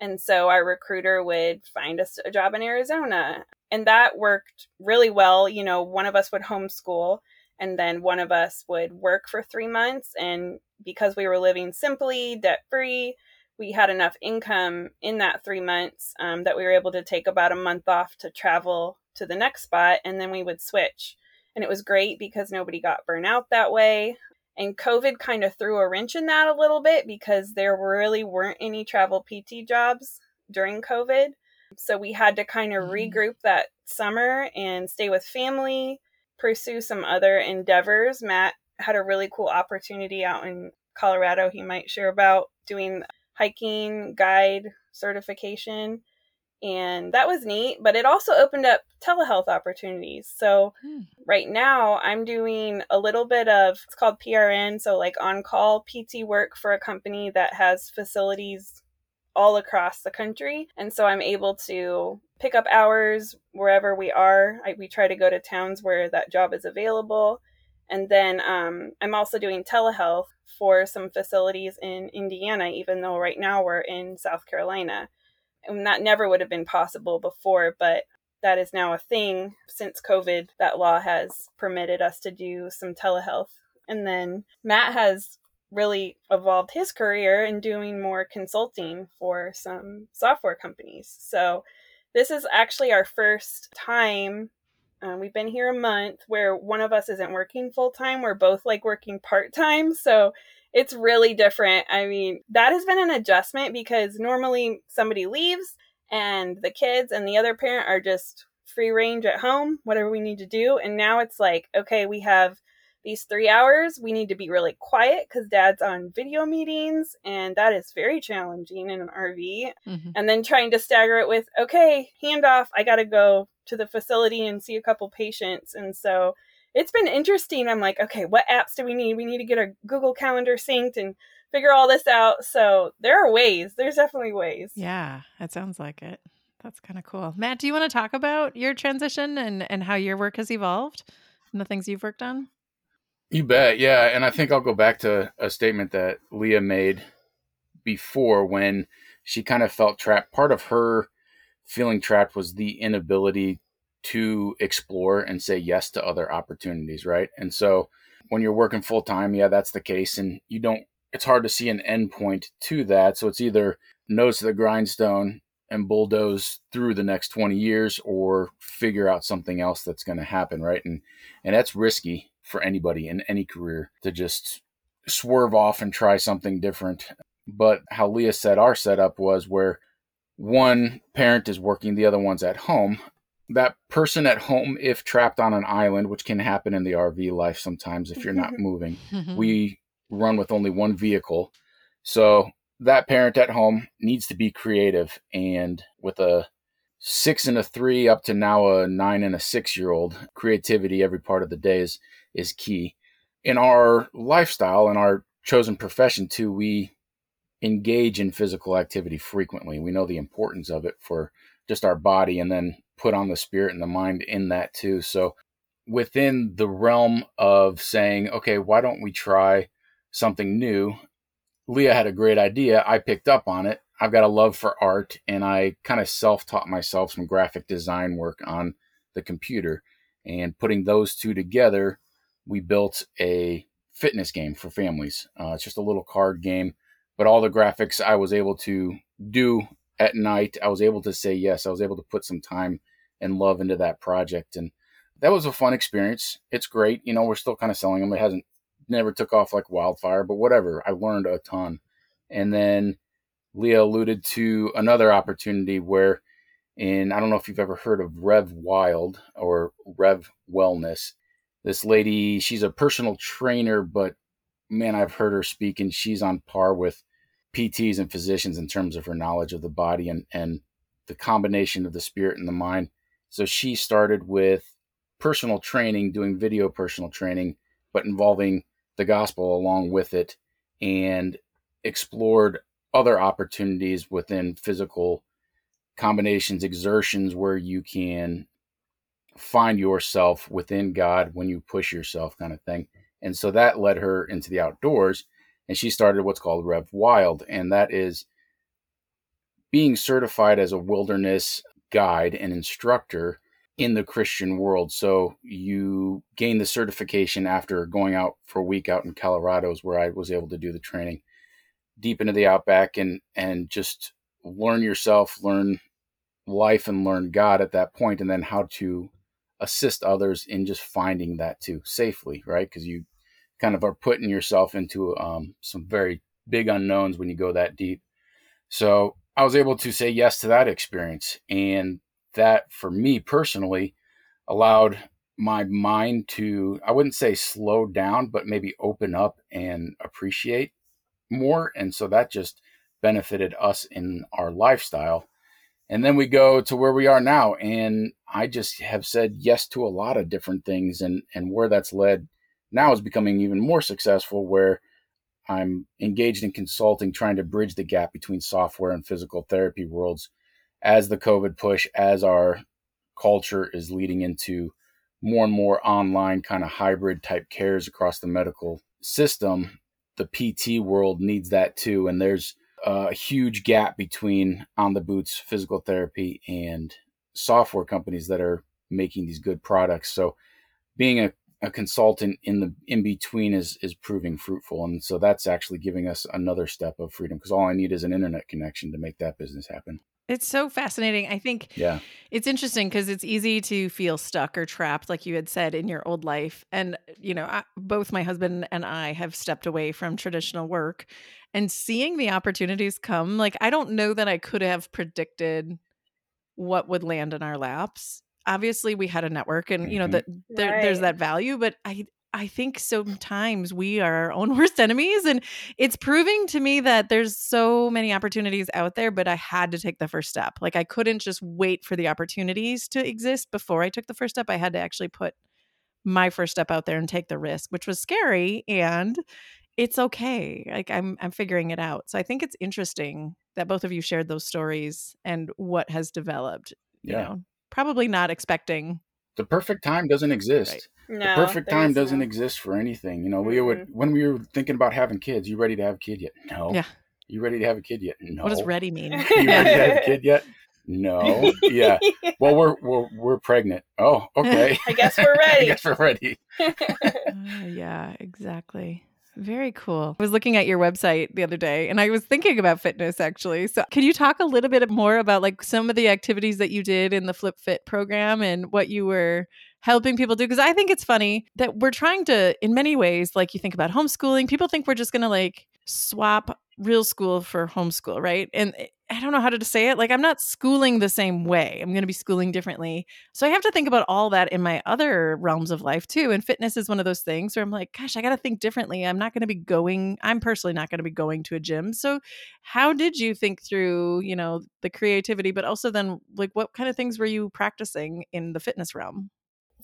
[0.00, 3.44] And so our recruiter would find us a job in Arizona.
[3.72, 5.48] And that worked really well.
[5.48, 7.18] You know, one of us would homeschool
[7.60, 11.72] and then one of us would work for three months and because we were living
[11.72, 13.14] simply debt free
[13.58, 17.26] we had enough income in that three months um, that we were able to take
[17.26, 21.16] about a month off to travel to the next spot and then we would switch.
[21.56, 24.16] And it was great because nobody got burnt out that way.
[24.56, 28.22] And covid kind of threw a wrench in that a little bit because there really
[28.22, 31.30] weren't any travel pt jobs during covid.
[31.76, 32.92] So we had to kind of mm-hmm.
[32.92, 36.00] regroup that summer and stay with family
[36.38, 38.22] pursue some other endeavors.
[38.22, 43.02] Matt had a really cool opportunity out in Colorado he might share about doing
[43.34, 46.00] hiking guide certification.
[46.60, 50.32] And that was neat, but it also opened up telehealth opportunities.
[50.36, 51.02] So, hmm.
[51.24, 55.84] right now, I'm doing a little bit of it's called PRN, so like on call
[55.84, 58.82] PT work for a company that has facilities
[59.38, 60.66] all across the country.
[60.76, 64.58] And so I'm able to pick up hours wherever we are.
[64.66, 67.40] I, we try to go to towns where that job is available.
[67.88, 70.26] And then um, I'm also doing telehealth
[70.58, 75.08] for some facilities in Indiana, even though right now we're in South Carolina.
[75.64, 78.04] And that never would have been possible before, but
[78.42, 80.48] that is now a thing since COVID.
[80.58, 83.50] That law has permitted us to do some telehealth.
[83.86, 85.38] And then Matt has
[85.70, 91.14] really evolved his career in doing more consulting for some software companies.
[91.20, 91.64] So
[92.14, 94.50] this is actually our first time.
[95.02, 98.22] Um, we've been here a month where one of us isn't working full time.
[98.22, 99.94] We're both like working part time.
[99.94, 100.32] So
[100.72, 101.86] it's really different.
[101.90, 105.76] I mean, that has been an adjustment because normally somebody leaves
[106.10, 110.20] and the kids and the other parent are just free range at home, whatever we
[110.20, 110.78] need to do.
[110.78, 112.60] And now it's like, okay, we have
[113.08, 117.56] these three hours, we need to be really quiet because dad's on video meetings, and
[117.56, 119.72] that is very challenging in an RV.
[119.86, 120.10] Mm-hmm.
[120.14, 123.86] And then trying to stagger it with, okay, handoff, I got to go to the
[123.86, 125.74] facility and see a couple patients.
[125.74, 126.34] And so
[126.74, 127.66] it's been interesting.
[127.66, 129.16] I'm like, okay, what apps do we need?
[129.16, 131.14] We need to get our Google Calendar synced and
[131.50, 132.44] figure all this out.
[132.44, 133.72] So there are ways.
[133.74, 134.72] There's definitely ways.
[134.74, 136.20] Yeah, it sounds like it.
[136.62, 137.32] That's kind of cool.
[137.38, 140.50] Matt, do you want to talk about your transition and, and how your work has
[140.50, 141.04] evolved
[141.52, 142.48] and the things you've worked on?
[143.30, 143.78] You bet.
[143.78, 144.06] Yeah.
[144.06, 147.02] And I think I'll go back to a statement that Leah made
[147.84, 148.86] before when
[149.22, 150.32] she kind of felt trapped.
[150.32, 151.08] Part of her
[151.66, 153.60] feeling trapped was the inability
[154.04, 157.28] to explore and say yes to other opportunities, right?
[157.36, 157.90] And so
[158.30, 160.16] when you're working full time, yeah, that's the case.
[160.16, 163.18] And you don't, it's hard to see an end point to that.
[163.18, 168.50] So it's either nose to the grindstone and bulldoze through the next 20 years or
[168.58, 170.82] figure out something else that's going to happen, right?
[170.84, 171.02] And,
[171.44, 174.62] and that's risky for anybody in any career to just
[175.06, 177.08] swerve off and try something different.
[177.46, 179.80] But how Leah said our setup was where
[180.36, 182.98] one parent is working, the other one's at home.
[183.50, 187.32] That person at home, if trapped on an island, which can happen in the RV
[187.32, 188.62] life sometimes if you're not mm-hmm.
[188.62, 189.36] moving, mm-hmm.
[189.36, 191.52] we run with only one vehicle.
[192.02, 196.48] So that parent at home needs to be creative and with a
[196.98, 201.02] six and a three up to now a nine and a six year old, creativity
[201.02, 201.98] every part of the day is,
[202.34, 202.94] is key.
[203.44, 206.92] In our lifestyle and our chosen profession, too, we
[207.62, 209.78] engage in physical activity frequently.
[209.78, 211.32] We know the importance of it for
[211.68, 215.00] just our body and then put on the spirit and the mind in that too.
[215.00, 215.34] So,
[215.86, 219.68] within the realm of saying, okay, why don't we try
[220.10, 220.94] something new?
[221.68, 222.82] Leah had a great idea.
[222.86, 223.80] I picked up on it.
[224.00, 227.66] I've got a love for art and I kind of self taught myself some graphic
[227.66, 228.74] design work on
[229.14, 229.82] the computer.
[230.24, 232.00] And putting those two together,
[232.46, 235.28] we built a fitness game for families.
[235.38, 236.74] Uh, it's just a little card game,
[237.18, 238.96] but all the graphics I was able to
[239.30, 241.66] do at night, I was able to say yes.
[241.66, 242.80] I was able to put some time
[243.20, 244.56] and love into that project.
[244.56, 244.70] And
[245.20, 246.38] that was a fun experience.
[246.50, 247.02] It's great.
[247.04, 248.12] You know, we're still kind of selling them.
[248.12, 248.44] It hasn't
[248.88, 250.82] never took off like wildfire, but whatever.
[250.86, 251.80] I learned a ton.
[252.30, 252.98] And then
[253.54, 256.22] Leah alluded to another opportunity where,
[256.76, 261.12] in I don't know if you've ever heard of Rev Wild or Rev Wellness.
[261.64, 264.14] This lady, she's a personal trainer, but
[264.70, 267.02] man, I've heard her speak, and she's on par with
[267.54, 270.60] PTs and physicians in terms of her knowledge of the body and and
[271.06, 272.90] the combination of the spirit and the mind.
[273.30, 274.64] So she started with
[275.18, 277.56] personal training, doing video personal training,
[277.92, 278.62] but involving
[278.98, 280.36] the gospel along with it,
[280.82, 281.38] and
[281.84, 282.58] explored
[282.92, 285.22] other opportunities within physical
[285.96, 288.46] combinations, exertions where you can
[289.36, 292.88] find yourself within God when you push yourself, kind of thing.
[293.22, 295.24] And so that led her into the outdoors,
[295.68, 298.26] and she started what's called Rev Wild, and that is
[299.70, 303.40] being certified as a wilderness guide and instructor
[303.78, 304.92] in the Christian world.
[304.92, 309.84] So you gain the certification after going out for a week out in Colorado, is
[309.84, 311.22] where I was able to do the training
[312.00, 314.12] deep into the outback and and just
[314.44, 315.80] learn yourself, learn
[316.46, 319.10] life and learn God at that point and then how to
[319.60, 322.68] assist others in just finding that too safely, right?
[322.68, 323.04] Because you
[323.60, 327.76] kind of are putting yourself into um, some very big unknowns when you go that
[327.76, 328.00] deep.
[328.68, 331.38] So I was able to say yes to that experience.
[331.50, 332.00] And
[332.34, 333.94] that for me personally
[334.46, 334.98] allowed
[335.36, 340.72] my mind to, I wouldn't say slow down, but maybe open up and appreciate
[341.30, 341.72] more.
[341.76, 342.60] And so that just
[343.02, 345.28] benefited us in our lifestyle.
[345.88, 347.54] And then we go to where we are now.
[347.54, 351.00] And I just have said yes to a lot of different things.
[351.00, 352.28] And, and where that's led
[352.72, 354.80] now is becoming even more successful, where
[355.48, 360.30] I'm engaged in consulting, trying to bridge the gap between software and physical therapy worlds
[360.82, 362.60] as the COVID push, as our
[363.20, 364.72] culture is leading into
[365.20, 369.78] more and more online kind of hybrid type cares across the medical system
[370.18, 372.08] the PT world needs that too.
[372.08, 376.94] And there's a huge gap between on the boots physical therapy and
[377.32, 380.12] software companies that are making these good products.
[380.12, 380.36] So
[380.96, 384.84] being a, a consultant in the in between is is proving fruitful.
[384.84, 388.04] And so that's actually giving us another step of freedom because all I need is
[388.04, 390.00] an internet connection to make that business happen.
[390.28, 391.28] It's so fascinating.
[391.28, 392.00] I think yeah.
[392.30, 395.88] it's interesting because it's easy to feel stuck or trapped, like you had said, in
[395.88, 396.66] your old life.
[396.70, 401.06] And, you know, I, both my husband and I have stepped away from traditional work
[401.54, 403.38] and seeing the opportunities come.
[403.38, 405.78] Like, I don't know that I could have predicted
[406.56, 408.22] what would land in our laps.
[408.46, 410.12] Obviously, we had a network and, you know, mm-hmm.
[410.12, 410.82] that there, right.
[410.82, 415.24] there's that value, but I, I think sometimes we are our own worst enemies.
[415.24, 415.42] And
[415.76, 419.78] it's proving to me that there's so many opportunities out there, but I had to
[419.78, 420.58] take the first step.
[420.60, 424.34] Like I couldn't just wait for the opportunities to exist before I took the first
[424.34, 424.50] step.
[424.50, 425.34] I had to actually put
[426.04, 428.64] my first step out there and take the risk, which was scary.
[428.68, 429.16] And
[429.76, 430.68] it's okay.
[430.70, 432.10] Like I'm I'm figuring it out.
[432.10, 436.10] So I think it's interesting that both of you shared those stories and what has
[436.10, 436.74] developed.
[437.02, 437.22] You yeah.
[437.22, 439.00] know, probably not expecting
[439.38, 440.88] the perfect time doesn't exist.
[441.08, 441.18] Right.
[441.20, 442.24] No, the perfect time doesn't no.
[442.24, 443.22] exist for anything.
[443.22, 443.48] You know, mm-hmm.
[443.48, 445.48] we would when we were thinking about having kids.
[445.48, 446.32] You ready to have a kid yet?
[446.50, 446.72] No.
[446.74, 446.84] Yeah.
[447.28, 448.16] You ready to have a kid yet?
[448.20, 448.42] No.
[448.42, 449.12] What does ready mean?
[449.12, 450.44] you ready to have a kid yet?
[450.86, 451.52] No.
[451.62, 451.98] Yeah.
[452.40, 453.84] Well, we're we're we're pregnant.
[453.98, 454.78] Oh, okay.
[454.86, 455.62] I guess we're ready.
[455.62, 456.38] I guess we're ready.
[456.58, 456.70] uh,
[457.66, 459.04] yeah, exactly.
[459.38, 460.16] Very cool.
[460.18, 463.20] I was looking at your website the other day and I was thinking about fitness
[463.20, 463.68] actually.
[463.68, 466.70] So, can you talk a little bit more about like some of the activities that
[466.72, 469.46] you did in the Flip Fit program and what you were
[469.80, 470.44] helping people do?
[470.44, 473.74] Because I think it's funny that we're trying to, in many ways, like you think
[473.74, 478.48] about homeschooling, people think we're just going to like swap real school for homeschool, right?
[478.52, 479.96] And eh, I don't know how to say it.
[479.96, 481.78] Like, I'm not schooling the same way.
[481.80, 483.06] I'm going to be schooling differently.
[483.32, 486.30] So I have to think about all that in my other realms of life too.
[486.30, 488.60] And fitness is one of those things where I'm like, gosh, I got to think
[488.60, 489.06] differently.
[489.06, 491.60] I'm not going to be going, I'm personally not going to be going to a
[491.60, 491.94] gym.
[491.94, 492.20] So,
[492.60, 496.88] how did you think through, you know, the creativity, but also then, like, what kind
[496.88, 499.30] of things were you practicing in the fitness realm?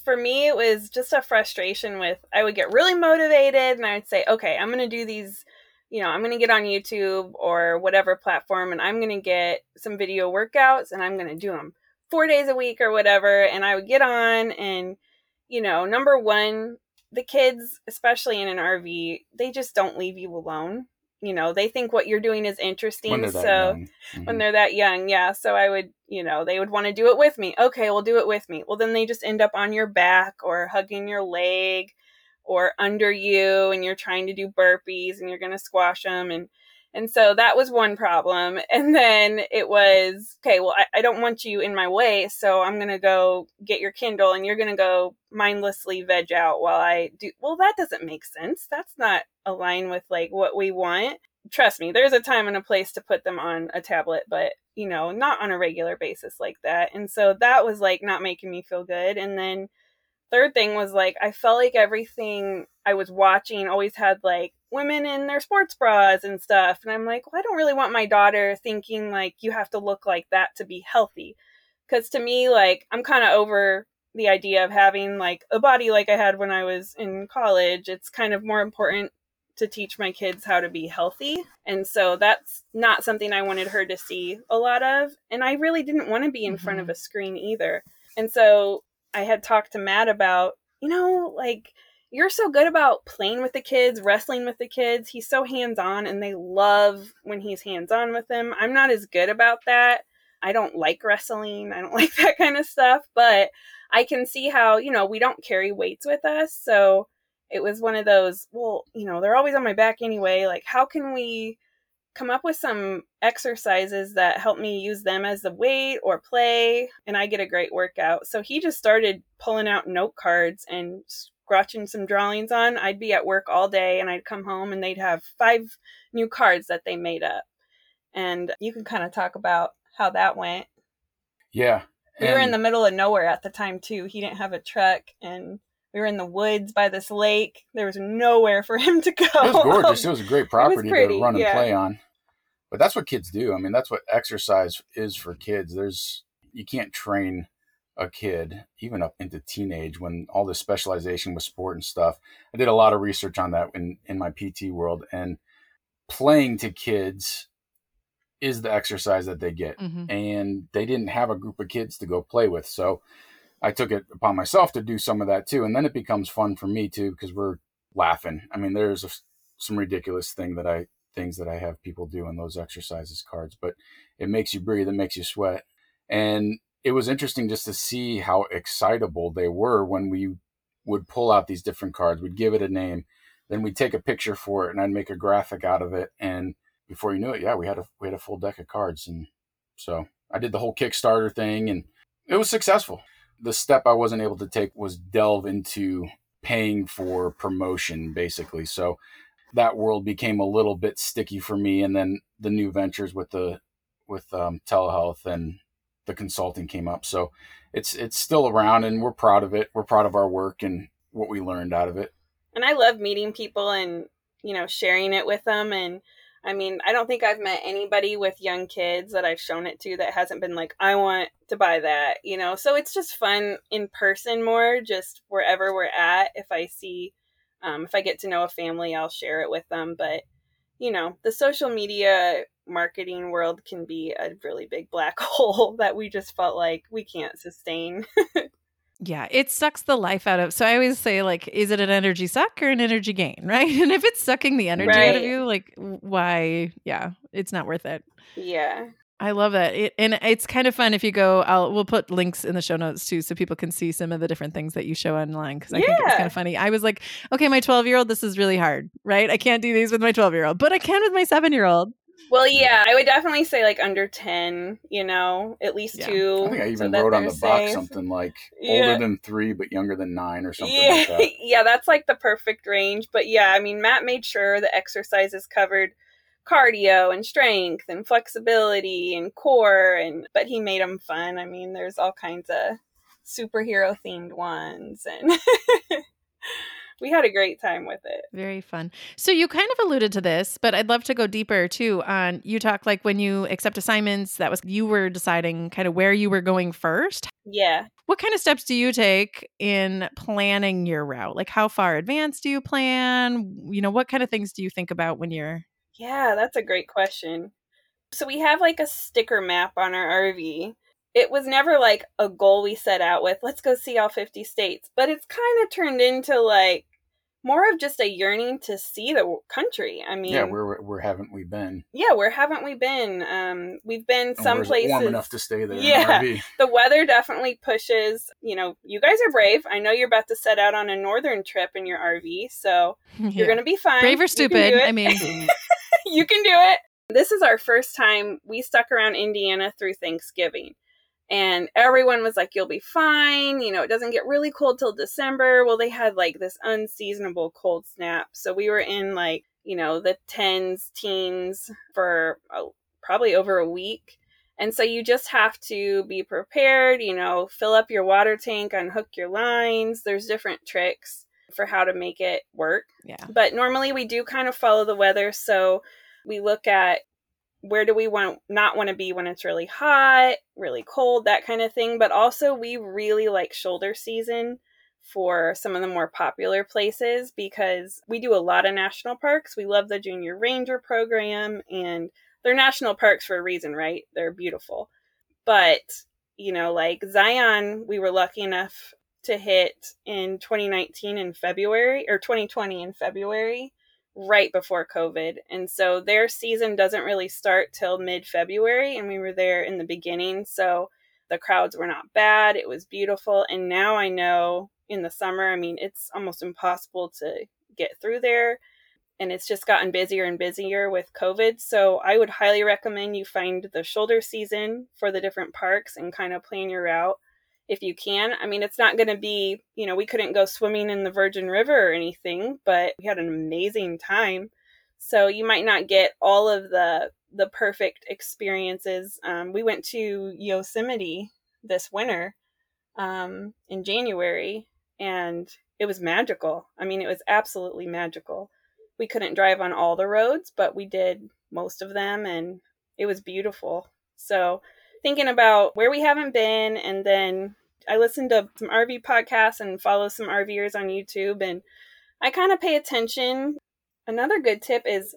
[0.05, 3.95] For me, it was just a frustration with, I would get really motivated and I
[3.95, 5.47] would say, okay, I'm going to do these
[5.95, 9.21] you know, I'm going to get on YouTube or whatever platform and I'm going to
[9.21, 11.73] get some video workouts and I'm going to do them
[12.11, 13.45] four days a week or whatever.
[13.45, 14.97] And I would get on and,
[15.49, 16.79] you know, number one,
[17.13, 20.87] the kids, especially in an RV, they just don't leave you alone.
[21.23, 23.31] You know, they think what you're doing is interesting.
[23.31, 24.25] so mm-hmm.
[24.25, 25.31] when they're that young, yeah.
[25.31, 27.55] So I would, you know, they would want to do it with me.
[27.57, 28.65] Okay, we'll do it with me.
[28.67, 31.93] Well, then they just end up on your back or hugging your leg
[32.45, 36.31] or under you and you're trying to do burpees and you're going to squash them
[36.31, 36.49] and
[36.97, 38.61] and so that was one problem.
[38.71, 42.63] And then it was okay well I, I don't want you in my way so
[42.63, 46.61] i'm going to go get your kindle and you're going to go mindlessly veg out
[46.61, 48.67] while i do well that doesn't make sense.
[48.71, 51.19] That's not aligned with like what we want.
[51.51, 54.53] Trust me there's a time and a place to put them on a tablet but
[54.75, 56.91] you know not on a regular basis like that.
[56.95, 59.17] And so that was like not making me feel good.
[59.17, 59.69] And then
[60.35, 65.07] third thing was like I felt like everything I was watching always had like women
[65.07, 66.81] in their sports bras and stuff.
[66.83, 69.79] And I'm like, well, I don't really want my daughter thinking like you have to
[69.79, 71.37] look like that to be healthy.
[71.89, 75.93] Cause to me, like, I'm kind of over the idea of having like a body
[75.93, 77.89] like I had when I was in college.
[77.89, 79.13] It's kind of more important
[79.57, 81.45] to teach my kids how to be healthy.
[81.65, 85.13] And so that's not something I wanted her to see a lot of.
[85.31, 86.65] And I really didn't want to be in mm-hmm.
[86.65, 86.91] front of mm-hmm.
[86.91, 87.85] a screen either.
[88.17, 88.83] And so
[89.15, 91.73] I had talked to Matt about, you know, like
[92.11, 95.09] you're so good about playing with the kids, wrestling with the kids.
[95.09, 98.55] He's so hands on and they love when he's hands on with them.
[98.59, 100.03] I'm not as good about that.
[100.43, 101.73] I don't like wrestling.
[101.73, 103.51] I don't like that kind of stuff, but
[103.93, 106.53] I can see how, you know, we don't carry weights with us.
[106.53, 107.09] So
[107.51, 110.47] it was one of those, well, you know, they're always on my back anyway.
[110.47, 111.59] Like, how can we
[112.15, 116.89] come up with some exercises that help me use them as the weight or play
[117.07, 118.27] and I get a great workout.
[118.27, 122.79] So he just started pulling out note cards and scratching some drawings on.
[122.79, 125.63] I'd be at work all day and I'd come home and they'd have five
[126.13, 127.45] new cards that they made up.
[128.15, 130.67] And you can kind of talk about how that went.
[131.53, 131.83] Yeah.
[132.21, 134.05] We were in the middle of nowhere at the time too.
[134.05, 135.59] He didn't have a truck and
[135.93, 137.65] we were in the woods by this lake.
[137.73, 139.25] There was nowhere for him to go.
[139.25, 140.05] It was gorgeous.
[140.05, 141.53] It was a great property to run and yeah.
[141.55, 141.99] play on.
[142.75, 143.55] But that's what kids do.
[143.55, 145.77] I mean, that's what exercise is for kids.
[145.77, 147.47] There's you can't train
[147.97, 152.19] a kid even up into teenage when all this specialization with sport and stuff.
[152.53, 155.39] I did a lot of research on that in in my PT world and
[156.09, 157.47] playing to kids
[158.41, 159.79] is the exercise that they get.
[159.79, 160.11] Mm-hmm.
[160.11, 162.67] And they didn't have a group of kids to go play with.
[162.67, 163.03] So
[163.63, 165.63] I took it upon myself to do some of that too.
[165.63, 167.59] And then it becomes fun for me too, because we're
[167.95, 168.43] laughing.
[168.51, 169.11] I mean, there's a,
[169.59, 173.57] some ridiculous thing that I, things that I have people do in those exercises cards,
[173.61, 173.75] but
[174.19, 175.65] it makes you breathe, it makes you sweat.
[176.09, 180.35] And it was interesting just to see how excitable they were when we
[180.85, 183.05] would pull out these different cards, we'd give it a name,
[183.49, 186.11] then we'd take a picture for it and I'd make a graphic out of it.
[186.21, 186.55] And
[186.89, 189.07] before you knew it, yeah, we had a, we had a full deck of cards.
[189.07, 189.29] And
[189.77, 191.85] so I did the whole Kickstarter thing and
[192.27, 193.01] it was successful
[193.41, 196.09] the step I wasn't able to take was delve into
[196.43, 198.65] paying for promotion, basically.
[198.65, 198.99] So
[199.55, 201.83] that world became a little bit sticky for me.
[201.83, 203.61] And then the new ventures with the
[204.07, 205.55] with um, telehealth and
[206.07, 207.05] the consulting came up.
[207.05, 207.31] So
[207.73, 209.71] it's it's still around, and we're proud of it.
[209.75, 212.13] We're proud of our work and what we learned out of it.
[212.55, 214.05] And I love meeting people and
[214.43, 216.03] you know sharing it with them and
[216.45, 219.81] I mean, I don't think I've met anybody with young kids that I've shown it
[219.81, 222.55] to that hasn't been like, I want to buy that, you know?
[222.55, 226.33] So it's just fun in person more, just wherever we're at.
[226.35, 227.15] If I see,
[227.65, 229.95] um, if I get to know a family, I'll share it with them.
[229.97, 230.23] But,
[230.79, 235.97] you know, the social media marketing world can be a really big black hole that
[235.97, 238.07] we just felt like we can't sustain.
[239.01, 240.55] Yeah, it sucks the life out of.
[240.55, 243.69] So I always say, like, is it an energy suck or an energy gain, right?
[243.69, 245.11] And if it's sucking the energy right.
[245.11, 246.73] out of you, like, why?
[246.85, 248.05] Yeah, it's not worth it.
[248.37, 248.87] Yeah.
[249.25, 249.75] I love that.
[249.75, 251.41] It, and it's kind of fun if you go.
[251.45, 254.21] I'll we'll put links in the show notes too, so people can see some of
[254.21, 255.59] the different things that you show online.
[255.59, 255.87] Because I yeah.
[255.87, 256.59] think it's kind of funny.
[256.59, 257.01] I was like,
[257.33, 259.31] okay, my twelve year old, this is really hard, right?
[259.31, 261.55] I can't do these with my twelve year old, but I can with my seven
[261.55, 261.95] year old.
[262.31, 264.79] Well, yeah, I would definitely say like under ten.
[264.91, 266.07] You know, at least yeah.
[266.07, 266.45] two.
[266.45, 267.41] I think I even so wrote on the safe.
[267.41, 268.73] box something like yeah.
[268.75, 270.77] older than three but younger than nine or something.
[270.77, 271.31] Yeah, like that.
[271.41, 273.09] yeah, that's like the perfect range.
[273.11, 275.93] But yeah, I mean, Matt made sure the exercises covered
[276.49, 281.39] cardio and strength and flexibility and core and but he made them fun.
[281.39, 282.79] I mean, there's all kinds of
[283.27, 285.33] superhero themed ones and
[287.01, 288.25] we had a great time with it.
[288.33, 288.93] Very fun.
[289.17, 292.41] So you kind of alluded to this, but I'd love to go deeper too on
[292.45, 296.13] you talk like when you accept assignments, that was you were deciding kind of where
[296.13, 297.29] you were going first.
[297.45, 297.87] Yeah.
[298.07, 301.37] What kind of steps do you take in planning your route?
[301.37, 303.57] Like how far advanced do you plan?
[303.71, 305.65] You know, what kind of things do you think about when you're
[305.97, 307.53] Yeah, that's a great question.
[308.13, 310.75] So we have like a sticker map on our RV
[311.15, 314.45] it was never like a goal we set out with let's go see all 50
[314.45, 316.87] states but it's kind of turned into like
[317.47, 321.31] more of just a yearning to see the country i mean yeah where where haven't
[321.31, 321.85] we been?
[321.93, 323.23] Yeah where haven't we been?
[323.23, 326.23] Um we've been some places warm enough to stay there yeah
[326.59, 329.67] the weather definitely pushes you know you guys are brave.
[329.71, 332.97] I know you're about to set out on a northern trip in your rv so
[333.19, 333.29] yeah.
[333.29, 334.01] you're gonna be fine.
[334.01, 335.13] Brave or stupid i mean
[336.07, 336.79] you can do it.
[337.09, 338.39] This is our first time.
[338.45, 340.75] We stuck around indiana through thanksgiving.
[341.31, 343.61] And everyone was like you'll be fine.
[343.61, 345.65] You know it doesn't get really cold till december.
[345.65, 348.29] Well they had like this unseasonable cold snap.
[348.33, 352.65] So we were in like you know the tens teens for uh,
[353.03, 354.19] probably over a week.
[354.59, 358.73] And so you just have to be prepared you know fill up your water tank
[358.73, 360.03] unhook your lines.
[360.03, 361.24] There's different tricks
[361.55, 364.95] for how to make it work yeah but normally we do kind of follow the
[364.95, 365.83] weather so
[366.27, 367.01] we look at
[367.67, 371.47] where do we want not want to be when it's really hot, really cold, that
[371.47, 371.99] kind of thing.
[371.99, 374.59] But also, we really like shoulder season
[375.01, 379.57] for some of the more popular places because we do a lot of national parks.
[379.57, 382.11] We love the Junior Ranger program, and
[382.43, 384.05] they're national parks for a reason, right?
[384.15, 384.91] They're beautiful.
[385.47, 385.81] But,
[386.37, 388.93] you know, like Zion, we were lucky enough
[389.25, 393.73] to hit in 2019 in February or 2020 in February
[394.17, 395.39] right before COVID.
[395.51, 399.79] And so their season doesn't really start till mid February, and we were there in
[399.79, 400.45] the beginning.
[400.45, 400.91] So
[401.31, 402.57] the crowds were not bad.
[402.57, 403.47] It was beautiful.
[403.49, 408.21] And now I know in the summer, I mean, it's almost impossible to get through
[408.21, 408.59] there.
[409.21, 411.61] And it's just gotten busier and busier with COVID.
[411.61, 416.13] So I would highly recommend you find the shoulder season for the different parks and
[416.13, 417.19] kind of plan your route
[417.69, 418.33] if you can.
[418.41, 421.11] I mean, it's not going to be, you know, we couldn't go swimming in the
[421.11, 424.51] Virgin River or anything, but we had an amazing time.
[424.99, 429.19] So you might not get all of the the perfect experiences.
[429.25, 431.33] Um, we went to Yosemite
[431.65, 432.37] this winter
[432.97, 434.69] um, in January,
[435.01, 435.49] and
[435.79, 436.69] it was magical.
[436.79, 438.51] I mean, it was absolutely magical.
[438.99, 442.61] We couldn't drive on all the roads, but we did most of them, and
[442.97, 443.89] it was beautiful.
[444.17, 444.63] So
[445.05, 447.55] thinking about where we haven't been and then
[447.87, 451.61] I listen to some RV podcasts and follow some RVers on YouTube and
[452.23, 453.59] I kind of pay attention.
[454.07, 455.15] Another good tip is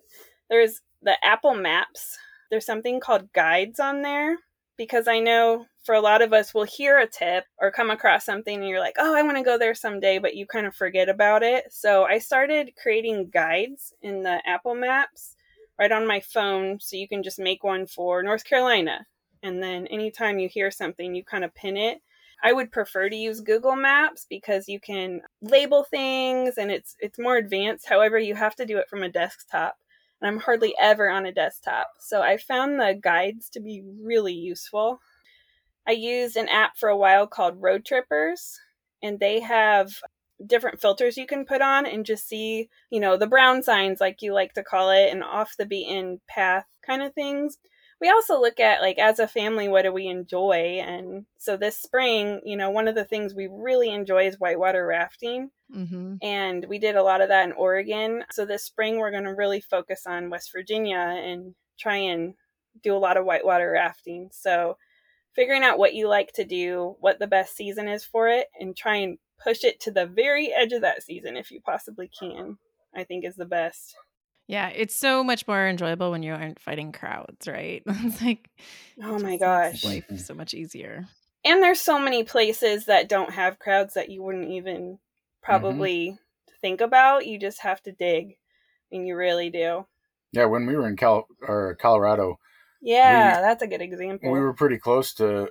[0.50, 2.17] there's the Apple Maps.
[2.52, 4.36] There's something called guides on there
[4.76, 8.26] because I know for a lot of us we'll hear a tip or come across
[8.26, 10.76] something and you're like, "Oh, I want to go there someday," but you kind of
[10.76, 11.71] forget about it.
[11.71, 15.36] So I started creating guides in the Apple Maps
[15.80, 19.06] right on my phone so you can just make one for North Carolina
[19.43, 22.02] and then anytime you hear something, you kind of pin it.
[22.43, 27.17] I would prefer to use Google Maps because you can label things and it's it's
[27.17, 27.88] more advanced.
[27.88, 29.78] However, you have to do it from a desktop.
[30.21, 31.89] And I'm hardly ever on a desktop.
[32.00, 35.00] So I found the guides to be really useful.
[35.88, 38.58] I used an app for a while called Roadtrippers,
[39.02, 39.93] and they have
[40.45, 44.21] different filters you can put on and just see, you know, the brown signs, like
[44.21, 47.58] you like to call it, and off the beaten path kind of things
[48.00, 50.82] we also look at like as a family what do we enjoy?
[50.86, 54.86] And so this spring you know one of the things we really enjoy is whitewater
[54.86, 55.52] rafting.
[55.76, 56.16] Mm-hmm.
[56.22, 58.24] and we did a lot of that in oregon.
[58.32, 62.36] So this spring we're going to really focus on west virginia and try and
[62.82, 64.30] do a lot of whitewater rafting.
[64.32, 64.78] So
[65.38, 68.76] figuring out what you like to do what the best season is for it and
[68.76, 72.58] try and push it to the very edge of that season if you possibly can
[72.96, 73.96] i think is the best
[74.48, 77.84] yeah, it's so much more enjoyable when you aren't fighting crowds, right?
[77.86, 78.50] it's like,
[79.04, 81.06] oh my gosh, life so much easier.
[81.44, 85.44] And there's so many places that don't have crowds that you wouldn't even mm-hmm.
[85.44, 86.54] probably mm-hmm.
[86.62, 87.28] think about.
[87.28, 88.38] You just have to dig,
[88.92, 89.86] and you really do.
[90.32, 92.40] Yeah, when we were in Cal or Colorado.
[92.82, 94.32] Yeah, we, that's a good example.
[94.32, 95.50] We were pretty close to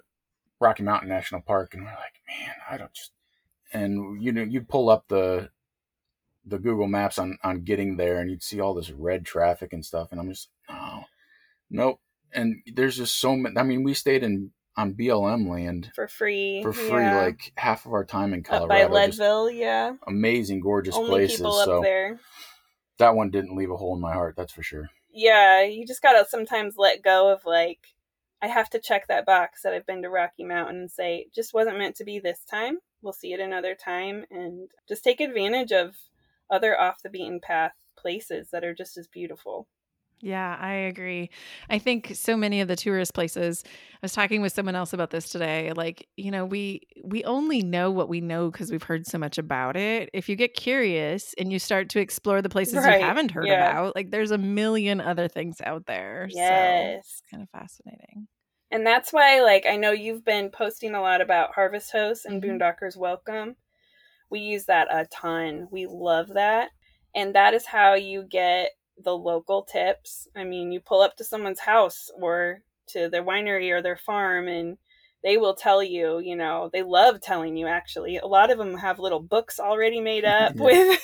[0.58, 3.12] Rocky Mountain National Park, and we're like, man, I don't just.
[3.72, 5.50] And you know, you pull up the
[6.46, 9.84] the Google Maps on on getting there, and you'd see all this red traffic and
[9.84, 11.02] stuff, and I'm just oh,
[11.70, 12.00] nope.
[12.32, 13.56] And there's just so many.
[13.56, 17.22] I mean, we stayed in on BLM land for free, for free, yeah.
[17.22, 18.84] like half of our time in Colorado.
[18.84, 21.38] Up by Leadville, yeah, amazing, gorgeous Only places.
[21.38, 22.20] so there.
[22.98, 24.90] that one didn't leave a hole in my heart, that's for sure.
[25.10, 27.94] Yeah, you just gotta sometimes let go of like,
[28.42, 31.54] I have to check that box that I've been to Rocky Mountain and say, just
[31.54, 32.78] wasn't meant to be this time.
[33.00, 35.94] We'll see it another time and just take advantage of
[36.50, 39.68] other off the beaten path places that are just as beautiful.
[40.22, 41.28] Yeah, I agree.
[41.68, 45.10] I think so many of the tourist places, I was talking with someone else about
[45.10, 49.06] this today, like, you know, we we only know what we know because we've heard
[49.06, 50.08] so much about it.
[50.14, 53.50] If you get curious and you start to explore the places Right, you haven't heard
[53.50, 53.50] yeah.
[53.50, 56.30] about, like there's a million other things out there.
[56.30, 57.20] So Yes.
[57.20, 58.26] it's kind of fascinating.
[58.70, 62.40] And that's why, like, I know you've been posting a lot about Harvest Host and
[62.42, 62.42] Mhm.
[62.42, 63.56] Boondockers Welcome.
[64.30, 65.68] We use that a ton.
[65.70, 66.70] We love that.
[67.14, 68.70] And that is how you get
[69.02, 70.28] the local tips.
[70.36, 74.48] I mean, you pull up to someone's house or to their winery or their farm,
[74.48, 74.78] and
[75.22, 78.16] they will tell you, you know, they love telling you actually.
[78.18, 80.62] A lot of them have little books already made up Yeah.
[80.62, 81.00] with.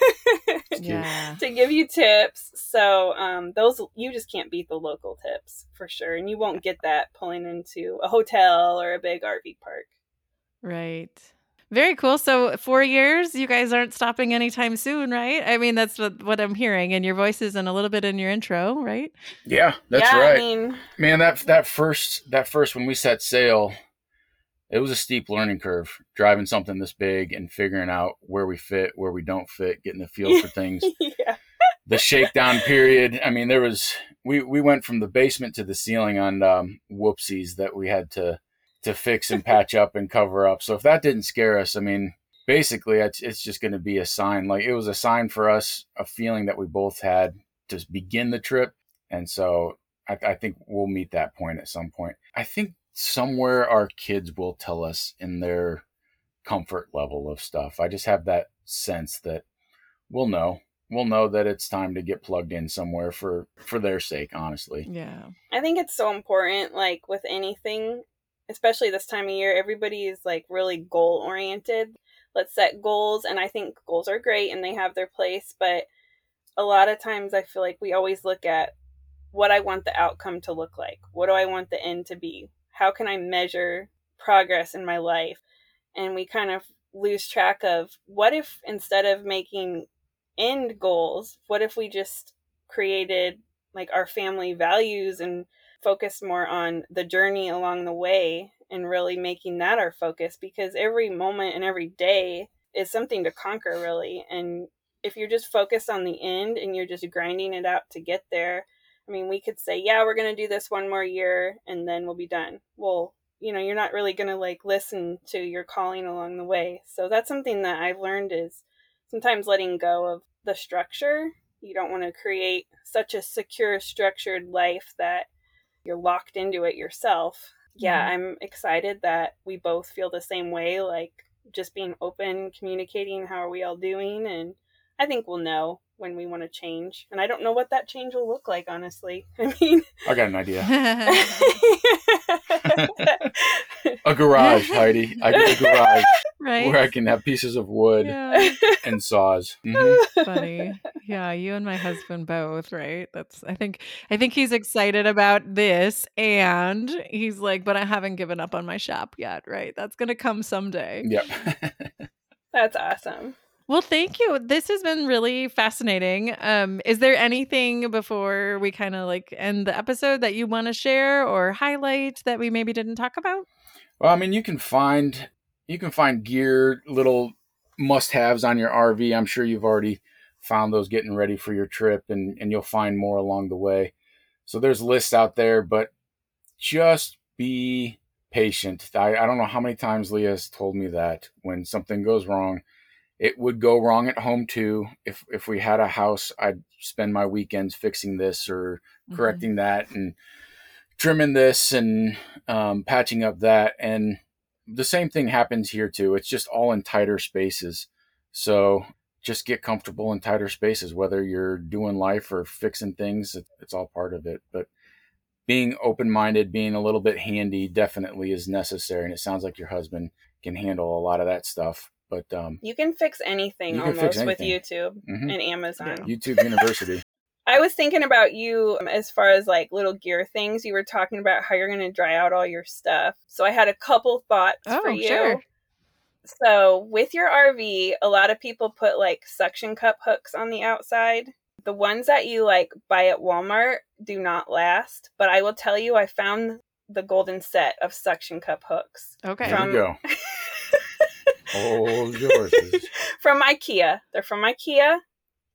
[0.81, 1.37] Yeah.
[1.41, 2.51] to give you tips.
[2.55, 6.63] So um, those you just can't beat the local tips for sure, and you won't
[6.63, 9.87] get that pulling into a hotel or a big RV park.
[10.63, 11.32] Right.
[11.73, 12.19] Very cool.
[12.19, 15.43] So, four years, you guys aren't stopping anytime soon, right?
[15.47, 18.19] I mean, that's what, what I'm hearing, and your voices and a little bit in
[18.19, 19.11] your intro, right?
[19.47, 20.37] Yeah, that's yeah, right.
[20.37, 23.73] I mean, Man, that that first that first when we set sail,
[24.69, 28.59] it was a steep learning curve driving something this big and figuring out where we
[28.59, 30.85] fit, where we don't fit, getting the feel for things.
[31.01, 31.37] yeah,
[31.87, 33.19] the shakedown period.
[33.25, 33.95] I mean, there was
[34.27, 38.11] we we went from the basement to the ceiling on um, whoopsies that we had
[38.11, 38.41] to
[38.83, 40.63] to fix and patch up and cover up.
[40.63, 42.15] So if that didn't scare us, I mean,
[42.47, 44.49] basically it's it's just going to be a sign.
[44.49, 47.35] Like it was a sign for us, a feeling that we both had
[47.69, 48.75] to begin the trip,
[49.11, 49.79] and so
[50.09, 52.17] I, I think we'll meet that point at some point.
[52.35, 55.85] I think somewhere our kids will tell us in their
[56.45, 57.81] comfort level of stuff.
[57.81, 59.45] I just have that sense that
[60.11, 60.61] we'll know.
[60.91, 64.87] We'll know that it's time to get plugged in somewhere for for their sake, honestly.
[64.91, 65.29] Yeah.
[65.51, 66.75] I think it's so important.
[66.75, 68.03] Like with anything,
[68.53, 71.97] especially this time of year, everybody is like really goal oriented.
[72.35, 75.85] Let's set goals, and I think goals are great and they have their place, but
[76.57, 78.75] a lot of times I feel like we always look at
[79.31, 81.01] what I want the outcome to look like.
[81.13, 82.49] What do I want the end to be?
[82.71, 83.89] How can I measure
[84.19, 85.39] progress in my life?
[85.97, 86.63] And we kind of
[86.95, 89.87] lose track of what if instead of making
[90.39, 92.35] end goals, what if we just
[92.69, 93.39] created
[93.75, 95.47] like our family values and
[95.83, 100.75] focused more on the journey along the way and really making that our focus because
[100.75, 104.25] every moment and every day is something to conquer really.
[104.31, 104.69] And
[105.03, 108.25] if you're just focused on the end and you're just grinding it out to get
[108.31, 108.67] there
[109.09, 111.87] i mean we could say yeah we're going to do this one more year and
[111.89, 112.61] then we'll be done.
[112.77, 116.45] Well you know you're not really going to like listen to your calling along the
[116.45, 116.83] way.
[116.87, 118.63] So that's something that i've learned is
[119.09, 121.33] sometimes letting go of the structure.
[121.61, 125.27] You don't want to create such a secure structured life that
[125.85, 128.15] you're locked into it yourself yeah Mhm.
[128.15, 131.13] i'm excited that we both feel the same way like
[131.53, 134.55] just being open communicating how are we all doing and
[134.99, 137.89] i think we'll know when we want to change and i don't know what that
[137.89, 140.63] change will look like honestly i mean I got an idea.
[144.05, 145.17] A garage, Heidi.
[145.23, 146.05] I got a garage
[146.41, 146.67] right.
[146.67, 148.51] where I can have pieces of wood Yeah.
[148.85, 149.57] and saws.
[149.65, 149.97] Mhm.
[150.25, 150.81] Funny.
[151.07, 153.09] Yeah, you and my husband both, right?
[153.13, 158.17] That's I think I think he's excited about this and he's like, but I haven't
[158.17, 159.75] given up on my shop yet, right?
[159.77, 161.05] That's gonna come someday.
[161.07, 161.27] Yep.
[162.53, 163.35] that's awesome
[163.73, 164.39] Well, thank you.
[164.39, 166.37] This has been really fascinating.
[166.43, 170.67] Um, is there anything before we kind of like end the episode that you want
[170.67, 173.47] to share or highlight that we maybe didn't talk about?
[173.99, 175.31] Well, I mean, you can find
[175.69, 177.33] you can find gear, little
[177.79, 179.17] must-haves on your RV.
[179.17, 180.03] I'm sure you've already
[180.43, 183.95] found those getting ready for your trip, and and you'll find more along the way.
[184.45, 185.95] So there's lists out there, but
[186.59, 188.01] just be
[188.31, 188.91] patient.
[188.95, 192.27] I, I don't know how many times Leah has told me that when something goes
[192.27, 192.61] wrong,
[193.23, 194.89] it would go wrong at home too.
[195.07, 199.17] If if we had a house, I'd spend my weekends fixing this or Mm-hmm.
[199.17, 200.15] correcting that and
[200.97, 202.17] trimming this and
[202.47, 203.75] um, patching up that.
[203.81, 204.19] And
[204.67, 206.15] the same thing happens here too.
[206.15, 207.89] It's just all in tighter spaces.
[208.31, 208.87] So
[209.21, 213.91] just get comfortable in tighter spaces, whether you're doing life or fixing things, it's all
[213.93, 214.41] part of it.
[214.53, 214.69] But
[215.47, 219.05] being open minded, being a little bit handy definitely is necessary.
[219.05, 220.13] And it sounds like your husband
[220.43, 221.91] can handle a lot of that stuff.
[222.13, 224.61] But um, you can fix anything can almost fix with anything.
[224.61, 225.33] youtube mhm.
[225.33, 227.03] and amazon YouTube University.
[227.47, 230.65] I was thinking about you um, as far as like little gear things.
[230.65, 233.15] You were talking about how you're going to dry out all your stuff.
[233.27, 235.09] So I had a couple thoughts Oh, for you.
[235.09, 235.43] sure.
[236.45, 240.63] So with your RV, a lot of people put like suction cup hooks on the
[240.63, 241.31] outside.
[241.65, 245.79] The ones that you like buy at Walmart do not last, but I will tell
[245.79, 249.17] you I found the golden set of suction cup hooks.
[249.25, 249.49] Okay.
[249.49, 249.97] There From- we go.
[251.53, 252.53] Hold yours.
[253.21, 254.01] from IKEA.
[254.13, 254.99] They're from IKEA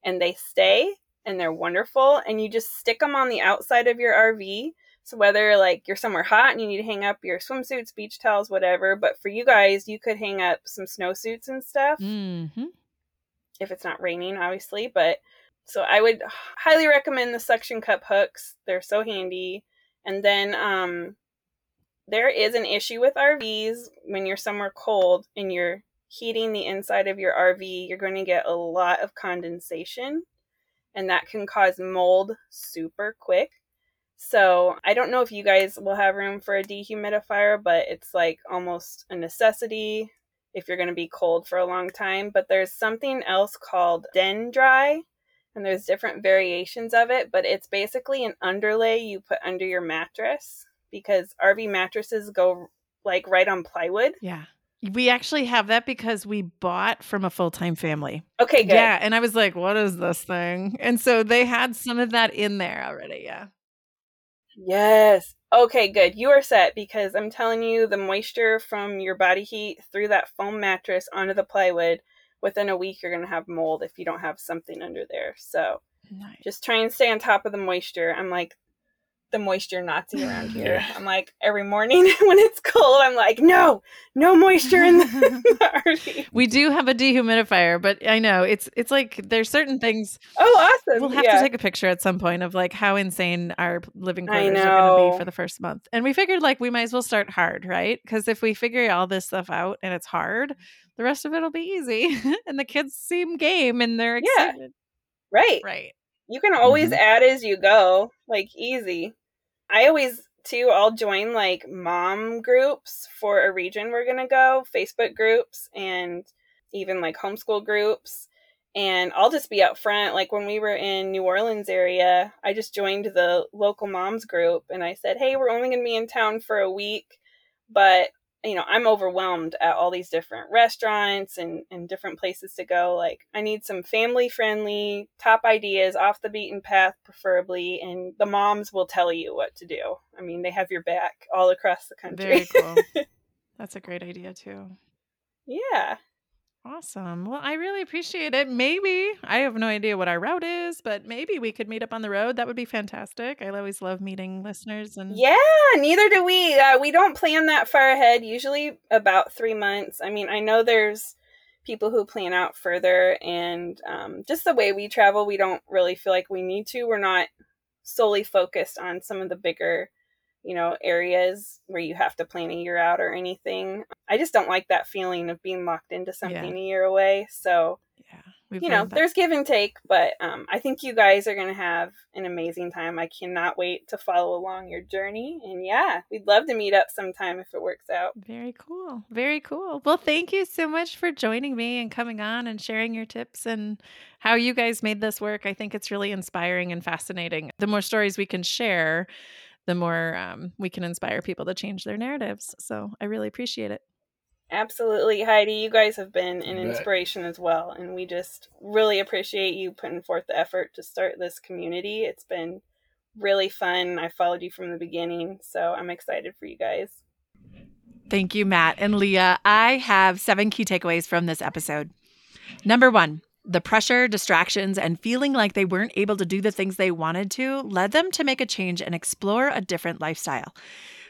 [0.04, 0.94] and they stay
[1.26, 4.72] and they're wonderful and you just stick them on the outside of your RV.
[5.04, 8.20] So whether like you're somewhere hot and you need to hang up your swimsuits, beach
[8.20, 12.66] towels, whatever, but for you guys, you could hang up some snowsuits and stuff Mm-hmm.
[13.60, 14.92] if it's not raining, obviously.
[14.94, 15.18] But
[15.66, 16.22] so I would
[16.58, 18.56] highly recommend the suction cup hooks.
[18.66, 19.64] They're so handy.
[20.06, 21.16] And then um,
[22.08, 27.08] there is an issue with RVs when you're somewhere cold and you're heating the inside
[27.08, 30.24] of your RV, you're going to get a lot of condensation,
[30.96, 33.52] and that can cause mold super quick.
[34.18, 38.14] So I don't know if you guys will have room for a dehumidifier, but it's
[38.14, 40.12] like almost a necessity
[40.54, 42.32] if you're going to be cold for a long time.
[42.34, 45.02] But there's something else called Den Dry,
[45.56, 49.82] and there's different variations of it, but it's basically an underlay you put under your
[49.82, 52.68] mattress because RV mattresses go
[53.06, 54.14] like right on plywood.
[54.22, 54.46] Yeah.
[54.94, 58.24] We actually have that because we bought from a full time family.
[58.40, 58.74] Okay, good.
[58.74, 58.98] Yeah.
[59.02, 60.78] And I was like, what is this thing?
[60.80, 63.22] And so they had some of that in there already.
[63.24, 63.48] Yeah.
[64.56, 65.36] Yes.
[65.54, 66.16] Okay, good.
[66.16, 70.30] You are set because I'm telling you, the moisture from your body heat through that
[70.36, 72.02] foam mattress onto the plywood,
[72.42, 75.36] within a week, you're going to have mold if you don't have something under there.
[75.38, 75.82] So
[76.12, 76.38] Nice.
[76.44, 78.14] just try and stay on top of the moisture.
[78.18, 78.56] I'm like
[79.32, 80.76] the moisture Nazi around here.
[80.76, 80.94] Yeah.
[80.96, 83.82] I'm like every morning when it's cold, I'm like, no,
[84.16, 85.06] no moisture in the,
[85.60, 86.28] the RV.
[86.32, 90.44] We do have a dehumidifier, but I know it's it's like there's certain things Oh,
[90.88, 91.02] awesome.
[91.02, 91.36] we'll have yeah.
[91.36, 94.80] to take a picture at some point of like how insane our living quarters are
[94.82, 95.88] going to be for the first month.
[95.92, 98.00] And we figured like we might as well start hard, right?
[98.04, 100.54] Because if we figure all this stuff out and it's hard,
[100.98, 102.18] the rest of it'll be easy.
[102.48, 104.46] and the kids seem game and they're Yeah.
[104.50, 104.72] excited.
[105.32, 105.62] right.
[105.64, 105.92] Right.
[106.30, 106.98] You can always Mhm.
[106.98, 109.14] add as you go, like easy.
[109.70, 110.70] I always too.
[110.74, 116.26] I'll join like mom groups for a region we're gonna go, Facebook groups, and
[116.74, 118.28] even like homeschool groups.
[118.76, 120.14] And I'll just be up front.
[120.14, 124.66] Like when we were in New Orleans area, I just joined the local moms group,
[124.70, 127.20] and I said, "Hey, we're only gonna be in town for a week,
[127.70, 128.10] but
[128.44, 132.96] you know, I'm overwhelmed at all these different restaurants and, and different places to go.
[132.96, 137.82] Like, I need some family friendly, top ideas, off the beaten path, preferably.
[137.82, 139.96] And the moms will tell you what to do.
[140.18, 142.26] I mean, they have your back all across the country.
[142.26, 142.76] Very cool.
[143.58, 144.78] That's a great idea too.
[145.46, 145.98] yeah.
[146.70, 147.24] Awesome.
[147.24, 148.50] Well, I really appreciate it.
[148.50, 151.94] Maybe I have no idea what our route is, but maybe we could meet up
[151.94, 152.36] on the road.
[152.36, 153.42] That would be fantastic.
[153.42, 155.38] I always love meeting listeners and Yeah,
[155.76, 156.60] neither do we.
[156.60, 160.02] Uh, we don't plan that far ahead, usually about three months.
[160.04, 161.16] I mean, I know there's
[161.66, 165.96] people who plan out further, and um, just the way we travel, we don't really
[165.96, 166.84] feel like we need to.
[166.84, 167.30] We're not
[167.84, 169.90] solely focused on some of the bigger,
[170.48, 173.84] you know, areas where you have to plan a year out or anything.
[174.08, 177.28] I just don't like that feeling of being locked into something a year away.
[177.30, 177.80] So,
[178.10, 181.50] yeah, you know, there's give and take, but um, I think you guys are going
[181.50, 182.98] to have an amazing time.
[182.98, 185.42] I cannot wait to follow along your journey.
[185.44, 188.14] And yeah, we'd love to meet up sometime if it works out.
[188.16, 189.04] Very cool.
[189.10, 189.82] Very cool.
[189.84, 193.46] Well, thank you so much for joining me and coming on and sharing your tips
[193.46, 193.84] and
[194.20, 195.46] how you guys made this work.
[195.46, 197.52] I think it's really inspiring and fascinating.
[197.60, 199.08] The more stories we can share,
[199.68, 202.56] the more um, we can inspire people to change their narratives.
[202.58, 203.82] So I really appreciate it.
[204.50, 205.54] Absolutely, Heidi.
[205.54, 207.72] You guys have been an inspiration as well.
[207.72, 212.04] And we just really appreciate you putting forth the effort to start this community.
[212.04, 212.62] It's been
[213.20, 214.00] really fun.
[214.00, 215.40] I followed you from the beginning.
[215.42, 216.90] So I'm excited for you guys.
[218.10, 219.38] Thank you, Matt and Leah.
[219.44, 221.92] I have seven key takeaways from this episode.
[222.64, 226.76] Number one, the pressure, distractions, and feeling like they weren't able to do the things
[226.76, 230.54] they wanted to led them to make a change and explore a different lifestyle.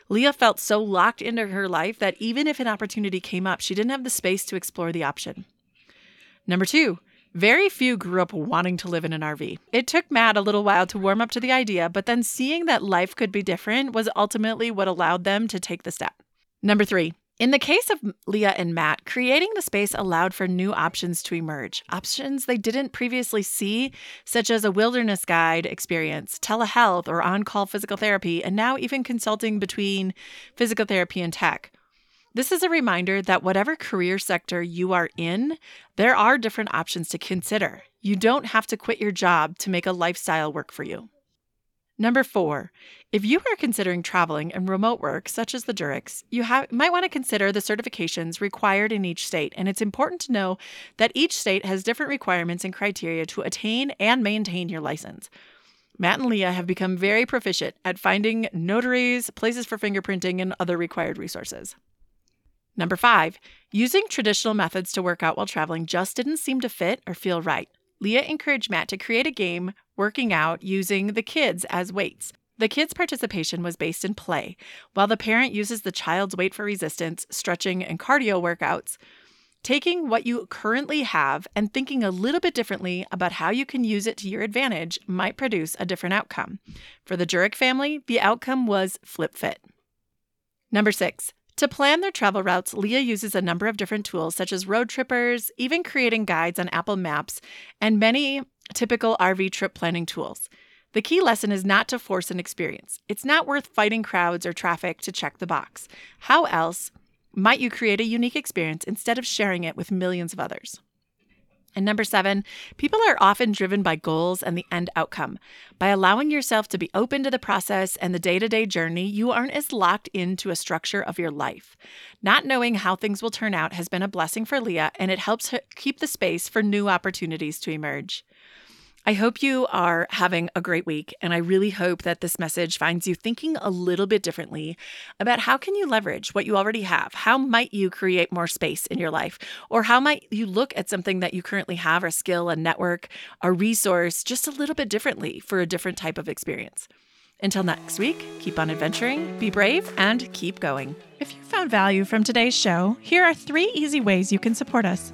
[0.10, 3.76] Leah felt so locked into her life that even if an opportunity came up, she
[3.76, 5.46] didn't have the space to explore the option.
[6.46, 7.00] Number two,
[7.34, 9.60] very few grew up wanting to live in an RV.
[9.74, 12.66] It took Matt a little while to warm up to the idea, but then seeing
[12.66, 16.14] that life could be different was ultimately what allowed them to take the step.
[16.64, 20.74] Number three, in the case of Leah and Matt, creating the space allowed for new
[20.74, 23.94] options to emerge, options they didn't previously see,
[24.26, 29.04] such as a wilderness guide experience, telehealth, or on call physical therapy, and now even
[29.04, 30.16] consulting between
[30.56, 31.72] physical therapy and tech.
[32.34, 35.58] This is a reminder that whatever career sector you are in,
[35.96, 37.84] there are different options to consider.
[38.02, 41.10] You don't have to quit your job to make a lifestyle work for you.
[42.00, 42.72] Number four,
[43.12, 47.06] if you are considering traveling and remote work, such as the Jureks, you might want
[47.06, 49.54] to consider the certifications required in each state.
[49.58, 50.60] And it's important to know
[50.98, 55.32] that each state has different requirements and criteria to attain and maintain your license.
[55.98, 60.78] Matt and Leah have become very proficient at finding notaries, places for fingerprinting, and other
[60.78, 61.76] required resources.
[62.76, 63.40] Number five,
[63.72, 67.42] using traditional methods to work out while traveling just didn't seem to fit or feel
[67.42, 67.70] right.
[68.00, 72.32] Leah encouraged Matt to create a game working out using the kids as weights.
[72.60, 74.58] The kids' participation was based in play,
[74.94, 78.98] while the parent uses the child's weight for resistance, stretching, and cardio workouts.
[79.64, 83.84] Taking what you currently have and thinking a little bit differently about how you can
[83.84, 86.60] use it to your advantage might produce a different outcome.
[87.06, 89.60] For the Jurek family, the outcome was flip fit.
[90.72, 94.54] Number six, to plan their travel routes, Leah uses a number of different tools such
[94.54, 97.42] as road trippers, even creating guides on Apple Maps,
[97.82, 98.42] and many
[98.74, 100.50] typical RV trip planning tools.
[100.94, 103.00] The key lesson is not to force an experience.
[103.08, 105.88] It's not worth fighting crowds or traffic to check the box.
[106.20, 106.92] How else
[107.36, 110.80] might you create a unique experience instead of sharing it with millions of others?
[111.78, 112.44] And number seven,
[112.78, 115.38] people are often driven by goals and the end outcome.
[115.78, 119.06] By allowing yourself to be open to the process and the day to day journey,
[119.06, 121.78] you aren't as locked into a structure of your life.
[122.24, 125.20] Not knowing how things will turn out has been a blessing for Leah, and it
[125.20, 128.26] helps keep the space for new opportunities to emerge.
[129.08, 132.78] I hope you are having a great week and I really hope that this message
[132.78, 134.78] finds you thinking a little bit differently
[135.18, 137.14] about how can you leverage what you already have?
[137.14, 139.40] How might you create more space in your life?
[139.70, 143.08] Or how might you look at something that you currently have, a skill, a network,
[143.42, 146.90] a resource just a little bit differently for a different type of experience?
[147.42, 150.98] Until next week, keep on adventuring, be brave, and keep going.
[151.22, 154.84] If you found value from today's show, here are three easy ways you can support
[154.84, 155.14] us